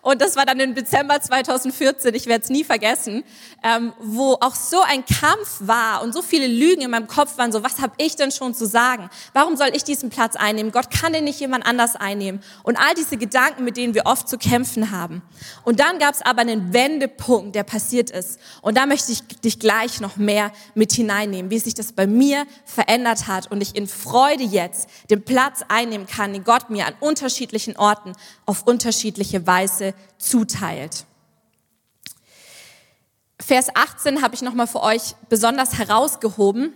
Und 0.02 0.20
das 0.20 0.36
war 0.36 0.46
dann 0.46 0.60
im 0.60 0.74
Dezember 0.74 1.20
2014, 1.20 2.14
ich 2.14 2.26
werde 2.26 2.44
es 2.44 2.50
nie 2.50 2.64
vergessen, 2.64 3.24
ähm, 3.62 3.92
wo 3.98 4.34
auch 4.34 4.54
so 4.54 4.80
ein 4.82 5.04
Kampf 5.04 5.58
war 5.60 6.02
und 6.02 6.12
so 6.12 6.22
viele 6.22 6.46
Lügen 6.46 6.82
in 6.82 6.90
meinem 6.90 7.06
Kopf 7.06 7.38
waren, 7.38 7.52
so 7.52 7.62
was 7.62 7.80
habe 7.80 7.94
ich 7.98 8.16
denn 8.16 8.30
schon 8.30 8.54
zu 8.54 8.66
sagen? 8.66 9.10
Warum 9.32 9.56
soll 9.56 9.70
ich 9.74 9.84
diesen 9.84 10.10
Platz 10.10 10.36
einnehmen? 10.36 10.72
Gott 10.72 10.90
kann 10.90 11.12
den 11.12 11.24
nicht 11.24 11.40
jemand 11.40 11.66
anders 11.66 11.96
einnehmen. 11.96 12.42
Und 12.62 12.76
all 12.76 12.94
diese 12.94 13.16
Gedanken, 13.16 13.64
mit 13.64 13.76
denen 13.76 13.94
wir 13.94 14.06
oft 14.06 14.28
zu 14.28 14.38
kämpfen 14.38 14.90
haben. 14.90 15.22
Und 15.64 15.80
dann 15.80 15.98
gab 15.98 16.14
es 16.14 16.22
aber 16.22 16.42
einen 16.42 16.72
Wendepunkt, 16.72 17.54
der 17.54 17.64
passiert 17.64 18.10
ist. 18.10 18.38
Und 18.62 18.76
da 18.76 18.86
möchte 18.86 19.12
ich 19.12 19.26
dich 19.40 19.58
gleich 19.58 20.00
noch 20.00 20.16
mehr 20.16 20.52
mit 20.74 20.92
hineinnehmen, 20.92 21.50
wie 21.50 21.58
sich 21.58 21.74
das 21.74 21.92
bei 21.92 22.06
mir 22.06 22.46
verändert 22.64 23.26
hat 23.26 23.50
und 23.50 23.60
ich 23.60 23.74
in 23.74 23.86
Freude 23.86 24.44
jetzt 24.44 24.88
den 25.10 25.24
Platz 25.24 25.62
einnehmen 25.68 26.06
kann, 26.06 26.32
den 26.32 26.44
Gott 26.44 26.70
mir 26.70 26.86
an 26.86 26.94
unterschiedlichen 27.00 27.76
Orten 27.76 28.12
auf 28.44 28.55
unterschiedliche 28.62 29.46
Weise 29.46 29.94
zuteilt. 30.18 31.04
Vers 33.40 33.68
18 33.74 34.22
habe 34.22 34.34
ich 34.34 34.42
nochmal 34.42 34.66
für 34.66 34.82
euch 34.82 35.14
besonders 35.28 35.78
herausgehoben. 35.78 36.72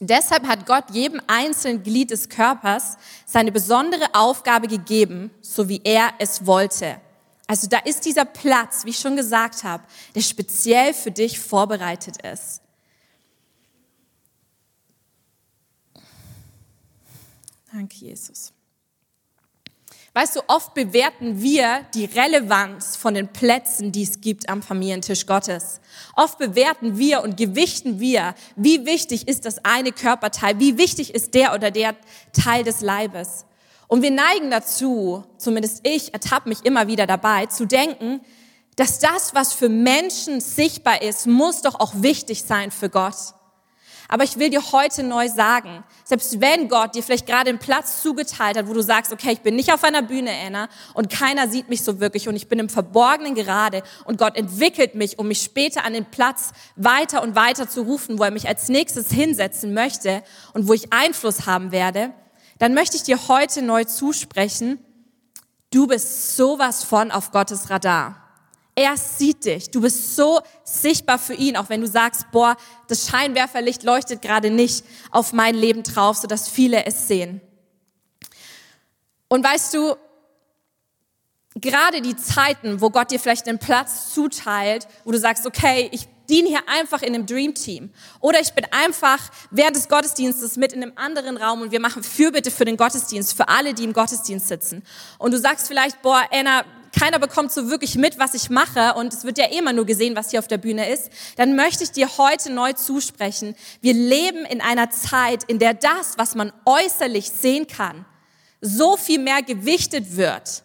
Deshalb 0.00 0.46
hat 0.46 0.66
Gott 0.66 0.84
jedem 0.92 1.20
einzelnen 1.26 1.82
Glied 1.82 2.10
des 2.10 2.28
Körpers 2.28 2.96
seine 3.26 3.52
besondere 3.52 4.14
Aufgabe 4.14 4.68
gegeben, 4.68 5.30
so 5.40 5.68
wie 5.68 5.80
er 5.84 6.12
es 6.18 6.46
wollte. 6.46 7.00
Also 7.46 7.68
da 7.68 7.78
ist 7.78 8.04
dieser 8.04 8.24
Platz, 8.24 8.84
wie 8.84 8.90
ich 8.90 8.98
schon 8.98 9.16
gesagt 9.16 9.64
habe, 9.64 9.84
der 10.14 10.22
speziell 10.22 10.94
für 10.94 11.10
dich 11.10 11.38
vorbereitet 11.38 12.22
ist. 12.22 12.62
Danke, 17.72 17.96
Jesus. 17.96 18.52
Weißt 20.14 20.36
du, 20.36 20.40
oft 20.46 20.74
bewerten 20.74 21.40
wir 21.40 21.86
die 21.94 22.04
Relevanz 22.04 22.96
von 22.96 23.14
den 23.14 23.28
Plätzen, 23.28 23.92
die 23.92 24.02
es 24.02 24.20
gibt 24.20 24.50
am 24.50 24.62
Familientisch 24.62 25.24
Gottes. 25.24 25.80
Oft 26.16 26.36
bewerten 26.36 26.98
wir 26.98 27.22
und 27.22 27.38
gewichten 27.38 27.98
wir, 27.98 28.34
wie 28.54 28.84
wichtig 28.84 29.26
ist 29.26 29.46
das 29.46 29.64
eine 29.64 29.90
Körperteil, 29.90 30.60
wie 30.60 30.76
wichtig 30.76 31.14
ist 31.14 31.32
der 31.32 31.54
oder 31.54 31.70
der 31.70 31.96
Teil 32.34 32.62
des 32.62 32.82
Leibes. 32.82 33.46
Und 33.88 34.02
wir 34.02 34.10
neigen 34.10 34.50
dazu, 34.50 35.24
zumindest 35.38 35.80
ich 35.86 36.12
ertappe 36.12 36.50
mich 36.50 36.62
immer 36.64 36.88
wieder 36.88 37.06
dabei, 37.06 37.46
zu 37.46 37.64
denken, 37.64 38.20
dass 38.76 38.98
das, 38.98 39.34
was 39.34 39.54
für 39.54 39.70
Menschen 39.70 40.42
sichtbar 40.42 41.00
ist, 41.00 41.26
muss 41.26 41.62
doch 41.62 41.80
auch 41.80 41.92
wichtig 41.96 42.42
sein 42.42 42.70
für 42.70 42.90
Gott. 42.90 43.14
Aber 44.12 44.24
ich 44.24 44.38
will 44.38 44.50
dir 44.50 44.72
heute 44.72 45.02
neu 45.02 45.26
sagen, 45.30 45.84
selbst 46.04 46.38
wenn 46.38 46.68
Gott 46.68 46.94
dir 46.94 47.02
vielleicht 47.02 47.26
gerade 47.26 47.48
einen 47.48 47.58
Platz 47.58 48.02
zugeteilt 48.02 48.58
hat, 48.58 48.68
wo 48.68 48.74
du 48.74 48.82
sagst, 48.82 49.10
okay, 49.10 49.32
ich 49.32 49.40
bin 49.40 49.56
nicht 49.56 49.72
auf 49.72 49.84
einer 49.84 50.02
Bühne, 50.02 50.30
Anna, 50.46 50.68
und 50.92 51.08
keiner 51.08 51.48
sieht 51.48 51.70
mich 51.70 51.82
so 51.82 51.98
wirklich 51.98 52.28
und 52.28 52.36
ich 52.36 52.46
bin 52.46 52.58
im 52.58 52.68
Verborgenen 52.68 53.34
gerade 53.34 53.82
und 54.04 54.18
Gott 54.18 54.36
entwickelt 54.36 54.94
mich, 54.94 55.18
um 55.18 55.28
mich 55.28 55.40
später 55.40 55.86
an 55.86 55.94
den 55.94 56.04
Platz 56.04 56.52
weiter 56.76 57.22
und 57.22 57.36
weiter 57.36 57.70
zu 57.70 57.80
rufen, 57.84 58.18
wo 58.18 58.24
er 58.24 58.30
mich 58.30 58.46
als 58.46 58.68
nächstes 58.68 59.10
hinsetzen 59.10 59.72
möchte 59.72 60.22
und 60.52 60.68
wo 60.68 60.74
ich 60.74 60.92
Einfluss 60.92 61.46
haben 61.46 61.72
werde, 61.72 62.12
dann 62.58 62.74
möchte 62.74 62.98
ich 62.98 63.04
dir 63.04 63.28
heute 63.28 63.62
neu 63.62 63.84
zusprechen, 63.84 64.78
du 65.72 65.86
bist 65.86 66.36
sowas 66.36 66.84
von 66.84 67.10
auf 67.12 67.32
Gottes 67.32 67.70
Radar. 67.70 68.22
Er 68.74 68.96
sieht 68.96 69.44
dich. 69.44 69.70
Du 69.70 69.82
bist 69.82 70.16
so 70.16 70.40
sichtbar 70.64 71.18
für 71.18 71.34
ihn, 71.34 71.56
auch 71.56 71.68
wenn 71.68 71.82
du 71.82 71.86
sagst, 71.86 72.30
boah, 72.32 72.56
das 72.88 73.06
Scheinwerferlicht 73.08 73.82
leuchtet 73.82 74.22
gerade 74.22 74.50
nicht 74.50 74.84
auf 75.10 75.32
mein 75.32 75.54
Leben 75.54 75.82
drauf, 75.82 76.16
sodass 76.16 76.48
viele 76.48 76.86
es 76.86 77.06
sehen. 77.06 77.42
Und 79.28 79.44
weißt 79.44 79.74
du, 79.74 79.96
gerade 81.54 82.00
die 82.00 82.16
Zeiten, 82.16 82.80
wo 82.80 82.88
Gott 82.88 83.10
dir 83.10 83.20
vielleicht 83.20 83.46
einen 83.46 83.58
Platz 83.58 84.14
zuteilt, 84.14 84.86
wo 85.04 85.12
du 85.12 85.18
sagst, 85.18 85.46
okay, 85.46 85.90
ich 85.92 86.08
diene 86.28 86.48
hier 86.48 86.66
einfach 86.66 87.02
in 87.02 87.14
einem 87.14 87.26
Dream 87.26 87.54
Team. 87.54 87.90
Oder 88.20 88.40
ich 88.40 88.54
bin 88.54 88.64
einfach 88.70 89.18
während 89.50 89.76
des 89.76 89.88
Gottesdienstes 89.88 90.56
mit 90.56 90.72
in 90.72 90.82
einem 90.82 90.92
anderen 90.96 91.36
Raum 91.36 91.60
und 91.60 91.72
wir 91.72 91.80
machen 91.80 92.02
Fürbitte 92.02 92.50
für 92.50 92.64
den 92.64 92.78
Gottesdienst, 92.78 93.36
für 93.36 93.48
alle, 93.48 93.74
die 93.74 93.84
im 93.84 93.92
Gottesdienst 93.92 94.48
sitzen. 94.48 94.82
Und 95.18 95.32
du 95.32 95.38
sagst 95.38 95.66
vielleicht, 95.66 96.00
boah, 96.00 96.22
Anna, 96.30 96.64
keiner 96.98 97.18
bekommt 97.18 97.52
so 97.52 97.70
wirklich 97.70 97.96
mit, 97.96 98.18
was 98.18 98.34
ich 98.34 98.50
mache 98.50 98.94
und 98.94 99.12
es 99.12 99.24
wird 99.24 99.38
ja 99.38 99.46
immer 99.46 99.72
nur 99.72 99.86
gesehen, 99.86 100.14
was 100.16 100.30
hier 100.30 100.38
auf 100.38 100.48
der 100.48 100.58
Bühne 100.58 100.88
ist, 100.88 101.10
dann 101.36 101.56
möchte 101.56 101.84
ich 101.84 101.92
dir 101.92 102.18
heute 102.18 102.52
neu 102.52 102.72
zusprechen. 102.74 103.54
Wir 103.80 103.94
leben 103.94 104.44
in 104.44 104.60
einer 104.60 104.90
Zeit, 104.90 105.44
in 105.44 105.58
der 105.58 105.74
das, 105.74 106.18
was 106.18 106.34
man 106.34 106.52
äußerlich 106.64 107.30
sehen 107.30 107.66
kann, 107.66 108.04
so 108.60 108.96
viel 108.96 109.18
mehr 109.18 109.42
gewichtet 109.42 110.16
wird 110.16 110.62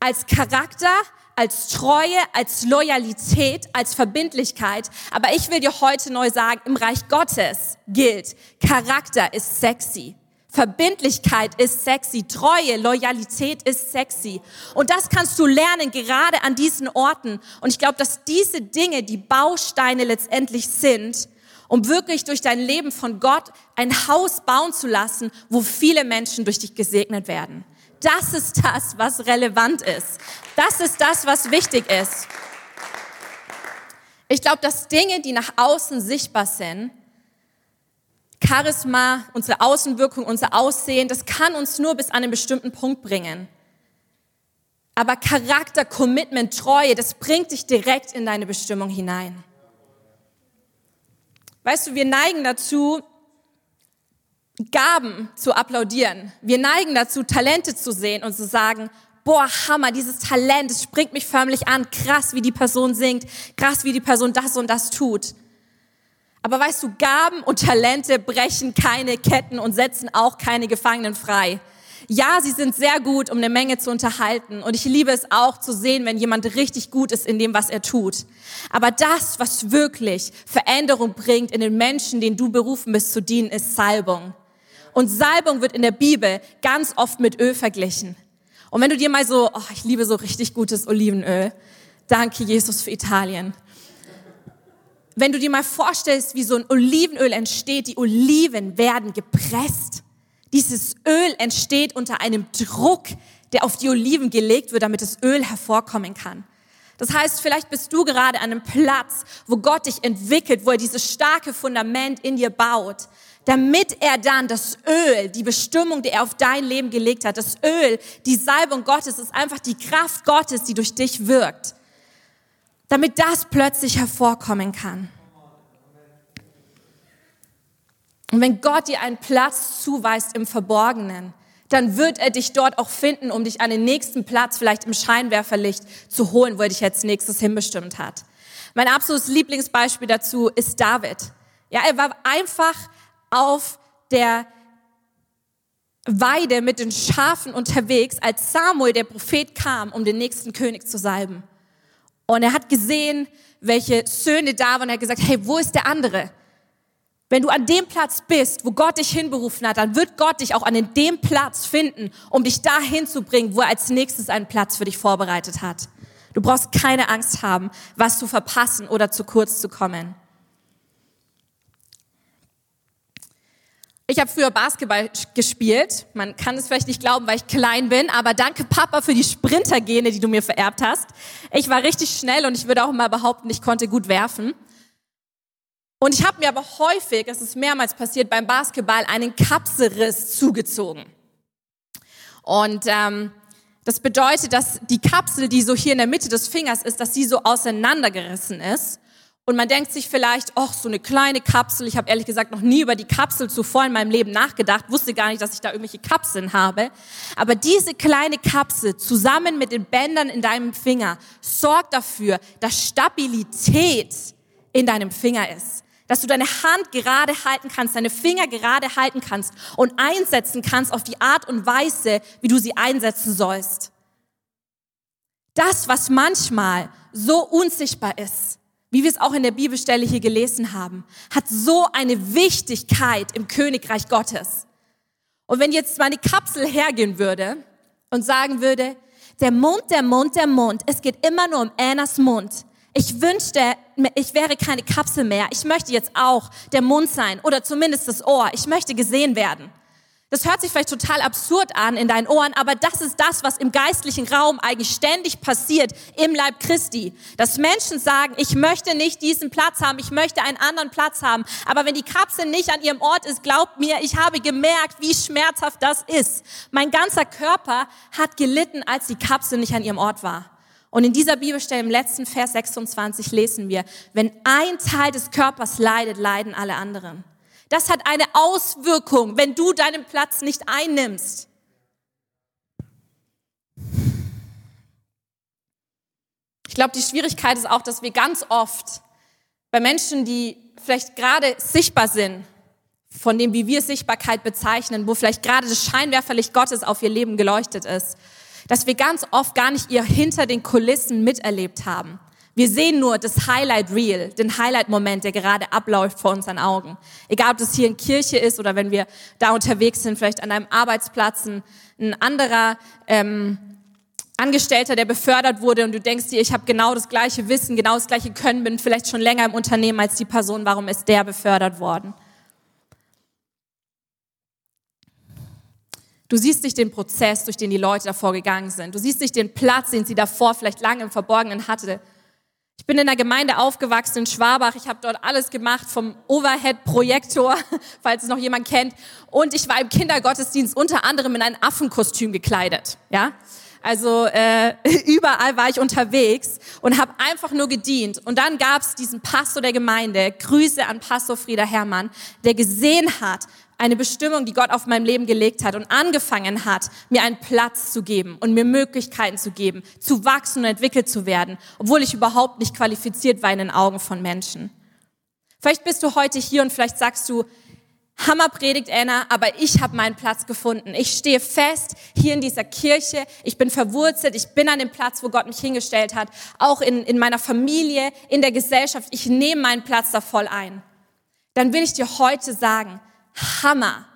als 0.00 0.26
Charakter, 0.26 0.92
als 1.36 1.68
Treue, 1.68 2.18
als 2.32 2.64
Loyalität, 2.66 3.68
als 3.72 3.94
Verbindlichkeit. 3.94 4.90
Aber 5.12 5.34
ich 5.34 5.48
will 5.50 5.60
dir 5.60 5.80
heute 5.80 6.12
neu 6.12 6.28
sagen, 6.30 6.60
im 6.64 6.76
Reich 6.76 7.08
Gottes 7.08 7.78
gilt, 7.86 8.36
Charakter 8.60 9.32
ist 9.32 9.60
sexy. 9.60 10.16
Verbindlichkeit 10.52 11.54
ist 11.58 11.82
sexy, 11.82 12.24
Treue, 12.24 12.76
Loyalität 12.76 13.62
ist 13.62 13.90
sexy. 13.90 14.42
Und 14.74 14.90
das 14.90 15.08
kannst 15.08 15.38
du 15.38 15.46
lernen, 15.46 15.90
gerade 15.90 16.42
an 16.42 16.54
diesen 16.54 16.88
Orten. 16.88 17.40
Und 17.62 17.70
ich 17.70 17.78
glaube, 17.78 17.94
dass 17.96 18.22
diese 18.24 18.60
Dinge 18.60 19.02
die 19.02 19.16
Bausteine 19.16 20.04
letztendlich 20.04 20.68
sind, 20.68 21.30
um 21.68 21.88
wirklich 21.88 22.24
durch 22.24 22.42
dein 22.42 22.58
Leben 22.58 22.92
von 22.92 23.18
Gott 23.18 23.44
ein 23.76 24.06
Haus 24.08 24.42
bauen 24.44 24.74
zu 24.74 24.86
lassen, 24.86 25.30
wo 25.48 25.62
viele 25.62 26.04
Menschen 26.04 26.44
durch 26.44 26.58
dich 26.58 26.74
gesegnet 26.74 27.28
werden. 27.28 27.64
Das 28.00 28.34
ist 28.34 28.62
das, 28.62 28.98
was 28.98 29.24
relevant 29.24 29.80
ist. 29.80 30.18
Das 30.54 30.80
ist 30.80 31.00
das, 31.00 31.24
was 31.24 31.50
wichtig 31.50 31.90
ist. 31.90 32.26
Ich 34.28 34.42
glaube, 34.42 34.58
dass 34.60 34.88
Dinge, 34.88 35.22
die 35.22 35.32
nach 35.32 35.54
außen 35.56 36.02
sichtbar 36.02 36.44
sind, 36.44 36.90
Charisma, 38.44 39.24
unsere 39.32 39.60
Außenwirkung, 39.60 40.24
unser 40.24 40.54
Aussehen, 40.54 41.08
das 41.08 41.24
kann 41.24 41.54
uns 41.54 41.78
nur 41.78 41.94
bis 41.94 42.10
an 42.10 42.22
einen 42.22 42.30
bestimmten 42.30 42.72
Punkt 42.72 43.02
bringen. 43.02 43.48
Aber 44.94 45.16
Charakter, 45.16 45.84
Commitment, 45.84 46.56
Treue, 46.56 46.94
das 46.94 47.14
bringt 47.14 47.52
dich 47.52 47.66
direkt 47.66 48.12
in 48.12 48.26
deine 48.26 48.46
Bestimmung 48.46 48.88
hinein. 48.88 49.42
Weißt 51.64 51.86
du, 51.86 51.94
wir 51.94 52.04
neigen 52.04 52.44
dazu, 52.44 53.02
Gaben 54.70 55.30
zu 55.34 55.54
applaudieren. 55.54 56.30
Wir 56.42 56.58
neigen 56.58 56.94
dazu, 56.94 57.22
Talente 57.22 57.74
zu 57.74 57.90
sehen 57.90 58.22
und 58.22 58.34
zu 58.34 58.46
sagen, 58.46 58.90
boah, 59.24 59.48
Hammer, 59.68 59.92
dieses 59.92 60.18
Talent, 60.18 60.70
es 60.70 60.82
springt 60.82 61.12
mich 61.12 61.26
förmlich 61.26 61.68
an, 61.68 61.90
krass, 61.90 62.34
wie 62.34 62.42
die 62.42 62.52
Person 62.52 62.94
singt, 62.94 63.24
krass, 63.56 63.84
wie 63.84 63.92
die 63.92 64.00
Person 64.00 64.32
das 64.32 64.56
und 64.56 64.68
das 64.68 64.90
tut. 64.90 65.34
Aber 66.42 66.58
weißt 66.58 66.82
du, 66.82 66.92
Gaben 66.98 67.42
und 67.44 67.64
Talente 67.64 68.18
brechen 68.18 68.74
keine 68.74 69.16
Ketten 69.16 69.58
und 69.60 69.74
setzen 69.74 70.10
auch 70.12 70.38
keine 70.38 70.66
Gefangenen 70.66 71.14
frei. 71.14 71.60
Ja, 72.08 72.40
sie 72.42 72.50
sind 72.50 72.74
sehr 72.74 72.98
gut, 72.98 73.30
um 73.30 73.38
eine 73.38 73.48
Menge 73.48 73.78
zu 73.78 73.90
unterhalten. 73.90 74.60
Und 74.62 74.74
ich 74.74 74.84
liebe 74.84 75.12
es 75.12 75.30
auch 75.30 75.58
zu 75.58 75.72
sehen, 75.72 76.04
wenn 76.04 76.18
jemand 76.18 76.44
richtig 76.56 76.90
gut 76.90 77.12
ist 77.12 77.26
in 77.26 77.38
dem, 77.38 77.54
was 77.54 77.70
er 77.70 77.80
tut. 77.80 78.26
Aber 78.70 78.90
das, 78.90 79.38
was 79.38 79.70
wirklich 79.70 80.32
Veränderung 80.44 81.14
bringt 81.14 81.52
in 81.52 81.60
den 81.60 81.76
Menschen, 81.76 82.20
denen 82.20 82.36
du 82.36 82.50
berufen 82.50 82.92
bist 82.92 83.12
zu 83.12 83.22
dienen, 83.22 83.50
ist 83.50 83.76
Salbung. 83.76 84.34
Und 84.92 85.08
Salbung 85.08 85.60
wird 85.60 85.72
in 85.72 85.82
der 85.82 85.92
Bibel 85.92 86.40
ganz 86.60 86.92
oft 86.96 87.20
mit 87.20 87.40
Öl 87.40 87.54
verglichen. 87.54 88.16
Und 88.70 88.80
wenn 88.80 88.90
du 88.90 88.96
dir 88.96 89.08
mal 89.08 89.24
so, 89.24 89.48
oh, 89.52 89.62
ich 89.72 89.84
liebe 89.84 90.04
so 90.04 90.16
richtig 90.16 90.54
gutes 90.54 90.88
Olivenöl. 90.88 91.52
Danke, 92.08 92.42
Jesus, 92.42 92.82
für 92.82 92.90
Italien 92.90 93.54
wenn 95.16 95.32
du 95.32 95.38
dir 95.38 95.50
mal 95.50 95.64
vorstellst, 95.64 96.34
wie 96.34 96.42
so 96.42 96.56
ein 96.56 96.64
Olivenöl 96.68 97.32
entsteht, 97.32 97.88
die 97.88 97.98
Oliven 97.98 98.78
werden 98.78 99.12
gepresst. 99.12 100.02
Dieses 100.52 100.94
Öl 101.06 101.34
entsteht 101.38 101.96
unter 101.96 102.20
einem 102.20 102.46
Druck, 102.52 103.04
der 103.52 103.64
auf 103.64 103.76
die 103.76 103.88
Oliven 103.88 104.30
gelegt 104.30 104.72
wird, 104.72 104.82
damit 104.82 105.02
das 105.02 105.18
Öl 105.22 105.44
hervorkommen 105.44 106.14
kann. 106.14 106.44
Das 106.98 107.12
heißt, 107.12 107.40
vielleicht 107.40 107.68
bist 107.68 107.92
du 107.92 108.04
gerade 108.04 108.38
an 108.38 108.52
einem 108.52 108.62
Platz, 108.62 109.24
wo 109.46 109.56
Gott 109.56 109.86
dich 109.86 110.04
entwickelt, 110.04 110.64
wo 110.64 110.70
er 110.70 110.76
dieses 110.76 111.12
starke 111.12 111.52
Fundament 111.52 112.20
in 112.20 112.36
dir 112.36 112.50
baut, 112.50 113.08
damit 113.44 113.96
er 114.00 114.18
dann 114.18 114.46
das 114.46 114.78
Öl, 114.86 115.28
die 115.28 115.42
Bestimmung, 115.42 116.02
die 116.02 116.10
er 116.10 116.22
auf 116.22 116.34
dein 116.34 116.64
Leben 116.64 116.90
gelegt 116.90 117.24
hat, 117.24 117.38
das 117.38 117.56
Öl, 117.64 117.98
die 118.24 118.36
Salbung 118.36 118.84
Gottes, 118.84 119.18
ist 119.18 119.34
einfach 119.34 119.58
die 119.58 119.74
Kraft 119.74 120.24
Gottes, 120.24 120.62
die 120.64 120.74
durch 120.74 120.94
dich 120.94 121.26
wirkt 121.26 121.74
damit 122.92 123.18
das 123.18 123.46
plötzlich 123.46 123.96
hervorkommen 123.96 124.70
kann. 124.70 125.08
Und 128.30 128.42
wenn 128.42 128.60
Gott 128.60 128.86
dir 128.86 129.00
einen 129.00 129.16
Platz 129.16 129.82
zuweist 129.82 130.36
im 130.36 130.46
Verborgenen, 130.46 131.32
dann 131.70 131.96
wird 131.96 132.18
er 132.18 132.28
dich 132.28 132.52
dort 132.52 132.76
auch 132.76 132.90
finden, 132.90 133.30
um 133.30 133.44
dich 133.44 133.62
an 133.62 133.70
den 133.70 133.84
nächsten 133.84 134.26
Platz, 134.26 134.58
vielleicht 134.58 134.84
im 134.84 134.92
Scheinwerferlicht, 134.92 135.84
zu 136.12 136.32
holen, 136.32 136.58
wo 136.58 136.62
er 136.64 136.68
dich 136.68 136.80
jetzt 136.80 137.02
nächstes 137.04 137.40
hinbestimmt 137.40 137.96
hat. 137.96 138.24
Mein 138.74 138.88
absolutes 138.88 139.28
Lieblingsbeispiel 139.28 140.06
dazu 140.06 140.50
ist 140.50 140.78
David. 140.78 141.16
Ja, 141.70 141.80
er 141.88 141.96
war 141.96 142.14
einfach 142.24 142.74
auf 143.30 143.78
der 144.10 144.46
Weide 146.04 146.60
mit 146.60 146.78
den 146.78 146.92
Schafen 146.92 147.54
unterwegs, 147.54 148.18
als 148.20 148.52
Samuel, 148.52 148.92
der 148.92 149.04
Prophet, 149.04 149.54
kam, 149.54 149.92
um 149.92 150.04
den 150.04 150.18
nächsten 150.18 150.52
König 150.52 150.86
zu 150.86 150.98
salben. 150.98 151.42
Und 152.26 152.42
er 152.42 152.52
hat 152.52 152.68
gesehen, 152.68 153.28
welche 153.60 154.04
Söhne 154.06 154.54
da 154.54 154.78
waren. 154.78 154.88
Er 154.88 154.94
hat 154.94 155.00
gesagt, 155.00 155.20
hey, 155.22 155.38
wo 155.46 155.58
ist 155.58 155.74
der 155.74 155.86
andere? 155.86 156.30
Wenn 157.28 157.42
du 157.42 157.48
an 157.48 157.64
dem 157.64 157.86
Platz 157.86 158.22
bist, 158.26 158.64
wo 158.64 158.72
Gott 158.72 158.98
dich 158.98 159.08
hinberufen 159.08 159.66
hat, 159.66 159.78
dann 159.78 159.96
wird 159.96 160.18
Gott 160.18 160.40
dich 160.40 160.54
auch 160.54 160.62
an 160.64 160.74
dem 160.74 161.18
Platz 161.18 161.64
finden, 161.64 162.10
um 162.28 162.44
dich 162.44 162.60
dahin 162.60 163.06
zu 163.06 163.22
bringen, 163.22 163.54
wo 163.54 163.62
er 163.62 163.68
als 163.68 163.88
nächstes 163.88 164.28
einen 164.28 164.46
Platz 164.46 164.76
für 164.76 164.84
dich 164.84 164.98
vorbereitet 164.98 165.62
hat. 165.62 165.88
Du 166.34 166.42
brauchst 166.42 166.72
keine 166.72 167.08
Angst 167.08 167.42
haben, 167.42 167.70
was 167.96 168.18
zu 168.18 168.26
verpassen 168.26 168.86
oder 168.86 169.10
zu 169.10 169.24
kurz 169.24 169.60
zu 169.60 169.68
kommen. 169.68 170.14
Ich 174.06 174.18
habe 174.18 174.28
früher 174.28 174.50
Basketball 174.50 175.10
gespielt. 175.34 176.06
Man 176.12 176.36
kann 176.36 176.56
es 176.56 176.66
vielleicht 176.66 176.88
nicht 176.88 177.00
glauben, 177.00 177.26
weil 177.26 177.36
ich 177.36 177.46
klein 177.46 177.88
bin, 177.88 178.10
aber 178.10 178.34
danke 178.34 178.64
Papa 178.64 179.00
für 179.00 179.14
die 179.14 179.24
Sprintergene, 179.24 180.10
die 180.10 180.20
du 180.20 180.28
mir 180.28 180.42
vererbt 180.42 180.82
hast. 180.82 181.08
Ich 181.52 181.68
war 181.68 181.82
richtig 181.82 182.10
schnell 182.10 182.44
und 182.44 182.56
ich 182.56 182.66
würde 182.66 182.84
auch 182.84 182.92
mal 182.92 183.08
behaupten, 183.08 183.48
ich 183.48 183.62
konnte 183.62 183.88
gut 183.88 184.08
werfen. 184.08 184.54
Und 186.00 186.14
ich 186.14 186.26
habe 186.26 186.40
mir 186.40 186.48
aber 186.48 186.64
häufig, 186.78 187.28
es 187.28 187.40
ist 187.40 187.54
mehrmals 187.54 187.94
passiert, 187.94 188.28
beim 188.28 188.44
Basketball 188.44 189.04
einen 189.06 189.36
Kapselriss 189.36 190.36
zugezogen. 190.36 191.06
Und 192.42 192.84
ähm, 192.86 193.30
das 193.84 194.00
bedeutet, 194.00 194.52
dass 194.52 194.80
die 194.90 194.98
Kapsel, 194.98 195.48
die 195.48 195.62
so 195.62 195.76
hier 195.76 195.92
in 195.92 195.98
der 195.98 196.08
Mitte 196.08 196.28
des 196.28 196.48
Fingers 196.48 196.82
ist, 196.82 196.98
dass 196.98 197.14
sie 197.14 197.24
so 197.24 197.44
auseinandergerissen 197.44 198.60
ist. 198.60 198.98
Und 199.52 199.56
man 199.58 199.68
denkt 199.68 199.92
sich 199.92 200.08
vielleicht, 200.08 200.52
ach, 200.54 200.72
so 200.72 200.88
eine 200.88 200.98
kleine 200.98 201.42
Kapsel. 201.42 201.86
Ich 201.86 201.98
habe 201.98 202.08
ehrlich 202.08 202.24
gesagt 202.24 202.52
noch 202.52 202.62
nie 202.62 202.80
über 202.80 202.94
die 202.94 203.04
Kapsel 203.04 203.50
zuvor 203.50 203.84
in 203.84 203.92
meinem 203.92 204.10
Leben 204.10 204.30
nachgedacht, 204.30 204.86
wusste 204.88 205.12
gar 205.12 205.28
nicht, 205.28 205.42
dass 205.42 205.52
ich 205.52 205.60
da 205.60 205.72
irgendwelche 205.72 205.98
Kapseln 205.98 206.54
habe. 206.54 206.90
Aber 207.36 207.54
diese 207.54 207.92
kleine 207.92 208.38
Kapsel 208.38 208.96
zusammen 208.96 209.58
mit 209.58 209.70
den 209.70 209.84
Bändern 209.84 210.30
in 210.30 210.40
deinem 210.40 210.72
Finger 210.72 211.18
sorgt 211.42 211.92
dafür, 211.92 212.40
dass 212.60 212.82
Stabilität 212.82 214.16
in 214.72 214.86
deinem 214.86 215.10
Finger 215.10 215.54
ist. 215.54 215.84
Dass 216.06 216.22
du 216.22 216.26
deine 216.26 216.46
Hand 216.46 216.90
gerade 216.90 217.34
halten 217.44 217.68
kannst, 217.68 217.94
deine 217.94 218.08
Finger 218.08 218.46
gerade 218.46 218.96
halten 218.96 219.20
kannst 219.20 219.52
und 219.76 219.92
einsetzen 219.98 220.62
kannst 220.62 220.94
auf 220.94 221.04
die 221.04 221.20
Art 221.20 221.46
und 221.46 221.66
Weise, 221.66 222.22
wie 222.40 222.48
du 222.48 222.56
sie 222.56 222.74
einsetzen 222.74 223.34
sollst. 223.34 223.92
Das, 225.52 225.88
was 225.88 226.08
manchmal 226.08 226.88
so 227.12 227.44
unsichtbar 227.44 228.16
ist, 228.16 228.58
wie 228.92 229.02
wir 229.02 229.10
es 229.10 229.20
auch 229.20 229.32
in 229.32 229.42
der 229.42 229.50
Bibelstelle 229.50 230.06
hier 230.06 230.20
gelesen 230.20 230.72
haben, 230.72 231.04
hat 231.34 231.48
so 231.48 231.86
eine 231.92 232.34
Wichtigkeit 232.34 233.34
im 233.34 233.48
Königreich 233.48 234.06
Gottes. 234.08 234.66
Und 235.46 235.58
wenn 235.58 235.72
jetzt 235.72 235.98
meine 235.98 236.18
Kapsel 236.18 236.66
hergehen 236.66 237.18
würde 237.18 237.56
und 238.10 238.22
sagen 238.22 238.60
würde, 238.60 238.94
der 239.40 239.50
Mund, 239.50 239.82
der 239.90 240.02
Mund, 240.02 240.36
der 240.36 240.46
Mund, 240.46 240.82
es 240.86 241.00
geht 241.00 241.26
immer 241.26 241.48
nur 241.48 241.62
um 241.62 241.70
Annas 241.78 242.18
Mund. 242.18 242.52
Ich 242.94 243.20
wünschte, 243.20 243.60
ich 244.14 244.34
wäre 244.34 244.56
keine 244.56 244.82
Kapsel 244.82 245.24
mehr. 245.24 245.48
Ich 245.50 245.64
möchte 245.64 245.90
jetzt 245.90 246.12
auch 246.14 246.50
der 246.72 246.82
Mund 246.82 247.08
sein 247.08 247.40
oder 247.42 247.64
zumindest 247.64 248.06
das 248.08 248.24
Ohr. 248.24 248.50
Ich 248.52 248.66
möchte 248.66 248.94
gesehen 248.94 249.34
werden. 249.34 249.70
Das 250.32 250.46
hört 250.46 250.62
sich 250.62 250.72
vielleicht 250.72 250.88
total 250.88 251.20
absurd 251.20 251.76
an 251.76 251.94
in 251.94 252.08
deinen 252.08 252.26
Ohren, 252.26 252.54
aber 252.54 252.74
das 252.74 253.02
ist 253.02 253.20
das, 253.20 253.44
was 253.44 253.58
im 253.58 253.70
geistlichen 253.70 254.26
Raum 254.26 254.58
eigentlich 254.60 254.88
ständig 254.88 255.42
passiert 255.42 255.92
im 256.16 256.34
Leib 256.34 256.58
Christi. 256.58 257.12
Dass 257.36 257.58
Menschen 257.58 257.98
sagen, 257.98 258.32
ich 258.38 258.54
möchte 258.54 258.96
nicht 258.96 259.20
diesen 259.20 259.50
Platz 259.50 259.82
haben, 259.82 259.98
ich 259.98 260.10
möchte 260.10 260.42
einen 260.42 260.56
anderen 260.56 260.88
Platz 260.88 261.20
haben. 261.20 261.44
Aber 261.66 261.84
wenn 261.84 261.92
die 261.92 262.02
Kapsel 262.02 262.46
nicht 262.46 262.72
an 262.72 262.80
ihrem 262.80 263.02
Ort 263.02 263.26
ist, 263.26 263.42
glaubt 263.42 263.78
mir, 263.78 263.96
ich 264.00 264.16
habe 264.16 264.40
gemerkt, 264.40 265.00
wie 265.00 265.12
schmerzhaft 265.12 265.82
das 265.82 266.02
ist. 266.06 266.46
Mein 266.70 266.90
ganzer 266.90 267.26
Körper 267.26 267.86
hat 268.16 268.38
gelitten, 268.38 268.82
als 268.86 269.08
die 269.08 269.16
Kapsel 269.16 269.58
nicht 269.58 269.74
an 269.74 269.84
ihrem 269.84 269.98
Ort 269.98 270.22
war. 270.22 270.46
Und 270.88 271.04
in 271.04 271.12
dieser 271.12 271.36
Bibelstelle 271.36 271.82
im 271.82 271.90
letzten 271.90 272.24
Vers 272.24 272.52
26 272.52 273.32
lesen 273.32 273.68
wir, 273.68 273.84
wenn 274.14 274.32
ein 274.44 274.78
Teil 274.78 275.10
des 275.10 275.30
Körpers 275.30 275.78
leidet, 275.78 276.16
leiden 276.16 276.54
alle 276.54 276.76
anderen. 276.76 277.22
Das 277.72 277.88
hat 277.88 278.06
eine 278.06 278.24
Auswirkung, 278.34 279.38
wenn 279.38 279.54
du 279.54 279.72
deinen 279.72 280.04
Platz 280.04 280.42
nicht 280.42 280.60
einnimmst. 280.66 281.48
Ich 286.68 286.74
glaube, 286.74 286.92
die 286.94 287.00
Schwierigkeit 287.00 287.56
ist 287.56 287.66
auch, 287.66 287.80
dass 287.80 288.02
wir 288.02 288.10
ganz 288.10 288.44
oft 288.50 289.00
bei 289.70 289.80
Menschen, 289.80 290.26
die 290.26 290.58
vielleicht 290.84 291.16
gerade 291.16 291.54
sichtbar 291.56 292.08
sind, 292.08 292.44
von 293.08 293.38
dem, 293.38 293.54
wie 293.54 293.66
wir 293.66 293.80
Sichtbarkeit 293.80 294.44
bezeichnen, 294.44 295.06
wo 295.06 295.14
vielleicht 295.14 295.42
gerade 295.42 295.66
das 295.66 295.82
Scheinwerferlicht 295.82 296.52
Gottes 296.52 296.84
auf 296.84 297.02
ihr 297.02 297.08
Leben 297.08 297.38
geleuchtet 297.38 297.86
ist, 297.86 298.18
dass 298.68 298.86
wir 298.86 298.96
ganz 298.96 299.26
oft 299.30 299.54
gar 299.54 299.70
nicht 299.70 299.90
ihr 299.90 300.04
hinter 300.04 300.44
den 300.44 300.62
Kulissen 300.62 301.24
miterlebt 301.24 301.86
haben. 301.86 302.20
Wir 302.54 302.68
sehen 302.68 303.00
nur 303.00 303.16
das 303.16 303.46
Highlight 303.46 303.92
Reel, 303.92 304.28
den 304.30 304.58
Highlight-Moment, 304.58 305.24
der 305.24 305.32
gerade 305.32 305.72
abläuft 305.72 306.20
vor 306.20 306.32
unseren 306.32 306.58
Augen. 306.58 306.98
Egal, 307.28 307.52
ob 307.52 307.58
das 307.58 307.74
hier 307.74 307.86
in 307.86 307.96
Kirche 307.96 308.36
ist 308.36 308.60
oder 308.60 308.74
wenn 308.74 308.90
wir 308.90 309.06
da 309.38 309.52
unterwegs 309.54 310.02
sind, 310.02 310.18
vielleicht 310.18 310.42
an 310.42 310.50
einem 310.50 310.66
Arbeitsplatz, 310.68 311.46
ein, 311.46 311.62
ein 311.98 312.20
anderer 312.20 312.76
ähm, 313.06 313.56
Angestellter, 314.36 314.96
der 314.96 315.06
befördert 315.06 315.62
wurde 315.62 315.84
und 315.84 315.92
du 315.92 316.00
denkst 316.00 316.26
dir, 316.28 316.40
ich 316.40 316.52
habe 316.52 316.64
genau 316.66 316.94
das 316.94 317.08
gleiche 317.08 317.48
Wissen, 317.48 317.74
genau 317.74 317.94
das 317.94 318.06
gleiche 318.06 318.32
Können, 318.32 318.64
bin 318.64 318.78
vielleicht 318.78 319.08
schon 319.08 319.20
länger 319.20 319.46
im 319.46 319.54
Unternehmen 319.54 320.00
als 320.00 320.16
die 320.16 320.24
Person, 320.26 320.66
warum 320.66 320.88
ist 320.88 321.08
der 321.08 321.24
befördert 321.24 321.80
worden? 321.80 322.12
Du 326.28 326.36
siehst 326.38 326.64
nicht 326.64 326.76
den 326.78 326.90
Prozess, 326.90 327.44
durch 327.44 327.56
den 327.56 327.70
die 327.70 327.76
Leute 327.76 328.06
davor 328.06 328.32
gegangen 328.32 328.70
sind. 328.70 328.94
Du 328.94 328.98
siehst 328.98 329.20
nicht 329.20 329.36
den 329.36 329.52
Platz, 329.52 329.90
den 329.90 330.06
sie 330.06 330.14
davor 330.14 330.54
vielleicht 330.54 330.80
lange 330.80 331.02
im 331.02 331.10
Verborgenen 331.10 331.68
hatte. 331.68 332.00
Ich 332.82 332.86
bin 332.86 332.98
in 332.98 333.06
der 333.06 333.14
Gemeinde 333.14 333.58
aufgewachsen 333.58 334.18
in 334.18 334.26
Schwabach. 334.26 334.74
Ich 334.74 334.88
habe 334.88 334.98
dort 335.00 335.22
alles 335.22 335.50
gemacht, 335.50 335.88
vom 335.88 336.16
Overhead-Projektor, 336.26 337.54
falls 338.02 338.24
es 338.24 338.28
noch 338.28 338.38
jemand 338.38 338.66
kennt. 338.66 338.92
Und 339.30 339.54
ich 339.54 339.68
war 339.68 339.80
im 339.80 339.88
Kindergottesdienst 339.88 340.76
unter 340.76 341.04
anderem 341.04 341.36
in 341.36 341.42
ein 341.42 341.56
Affenkostüm 341.62 342.32
gekleidet. 342.32 342.98
Ja, 343.08 343.34
also 343.82 344.26
äh, 344.26 344.74
überall 345.06 345.56
war 345.56 345.68
ich 345.68 345.78
unterwegs 345.78 346.58
und 346.80 347.00
habe 347.00 347.12
einfach 347.18 347.52
nur 347.52 347.68
gedient. 347.68 348.20
Und 348.26 348.36
dann 348.36 348.58
gab 348.58 348.82
es 348.82 348.96
diesen 348.96 349.20
Pastor 349.20 349.62
der 349.62 349.72
Gemeinde, 349.72 350.34
Grüße 350.36 350.84
an 350.84 350.98
Pastor 350.98 351.36
Frieder 351.36 351.64
Herrmann, 351.64 352.10
der 352.42 352.54
gesehen 352.54 353.08
hat, 353.20 353.46
eine 353.82 353.96
Bestimmung, 353.96 354.44
die 354.44 354.52
Gott 354.52 354.70
auf 354.70 354.86
meinem 354.86 355.04
Leben 355.04 355.26
gelegt 355.26 355.64
hat 355.64 355.74
und 355.74 355.90
angefangen 355.90 356.64
hat, 356.64 356.88
mir 357.10 357.22
einen 357.22 357.40
Platz 357.40 357.92
zu 357.92 358.04
geben 358.04 358.36
und 358.38 358.54
mir 358.54 358.64
Möglichkeiten 358.64 359.36
zu 359.36 359.50
geben, 359.50 359.82
zu 359.98 360.24
wachsen 360.24 360.60
und 360.60 360.66
entwickelt 360.66 361.08
zu 361.08 361.26
werden, 361.26 361.58
obwohl 361.80 362.00
ich 362.00 362.14
überhaupt 362.14 362.60
nicht 362.60 362.76
qualifiziert 362.76 363.42
war 363.42 363.52
in 363.52 363.58
den 363.58 363.70
Augen 363.72 363.98
von 363.98 364.22
Menschen. 364.22 364.70
Vielleicht 365.58 365.82
bist 365.82 366.04
du 366.04 366.14
heute 366.14 366.38
hier 366.38 366.62
und 366.62 366.72
vielleicht 366.72 366.96
sagst 366.96 367.28
du, 367.28 367.44
Hammer 368.18 368.50
predigt 368.50 368.88
Anna, 368.88 369.26
aber 369.30 369.58
ich 369.58 369.80
habe 369.80 369.96
meinen 369.96 370.14
Platz 370.14 370.46
gefunden. 370.46 370.94
Ich 370.94 371.10
stehe 371.10 371.40
fest 371.40 371.96
hier 372.16 372.34
in 372.34 372.40
dieser 372.40 372.62
Kirche. 372.62 373.24
Ich 373.42 373.58
bin 373.58 373.68
verwurzelt. 373.68 374.36
Ich 374.36 374.46
bin 374.54 374.68
an 374.68 374.78
dem 374.78 374.90
Platz, 374.90 375.24
wo 375.24 375.28
Gott 375.28 375.48
mich 375.48 375.58
hingestellt 375.58 376.14
hat. 376.14 376.28
Auch 376.60 376.82
in, 376.82 377.02
in 377.02 377.18
meiner 377.18 377.40
Familie, 377.40 378.12
in 378.28 378.42
der 378.42 378.52
Gesellschaft. 378.52 379.08
Ich 379.10 379.26
nehme 379.26 379.62
meinen 379.62 379.82
Platz 379.82 380.12
da 380.12 380.20
voll 380.20 380.46
ein. 380.46 380.84
Dann 381.54 381.72
will 381.72 381.82
ich 381.82 381.94
dir 381.94 382.18
heute 382.18 382.52
sagen, 382.54 383.00
Hammer. 383.34 384.06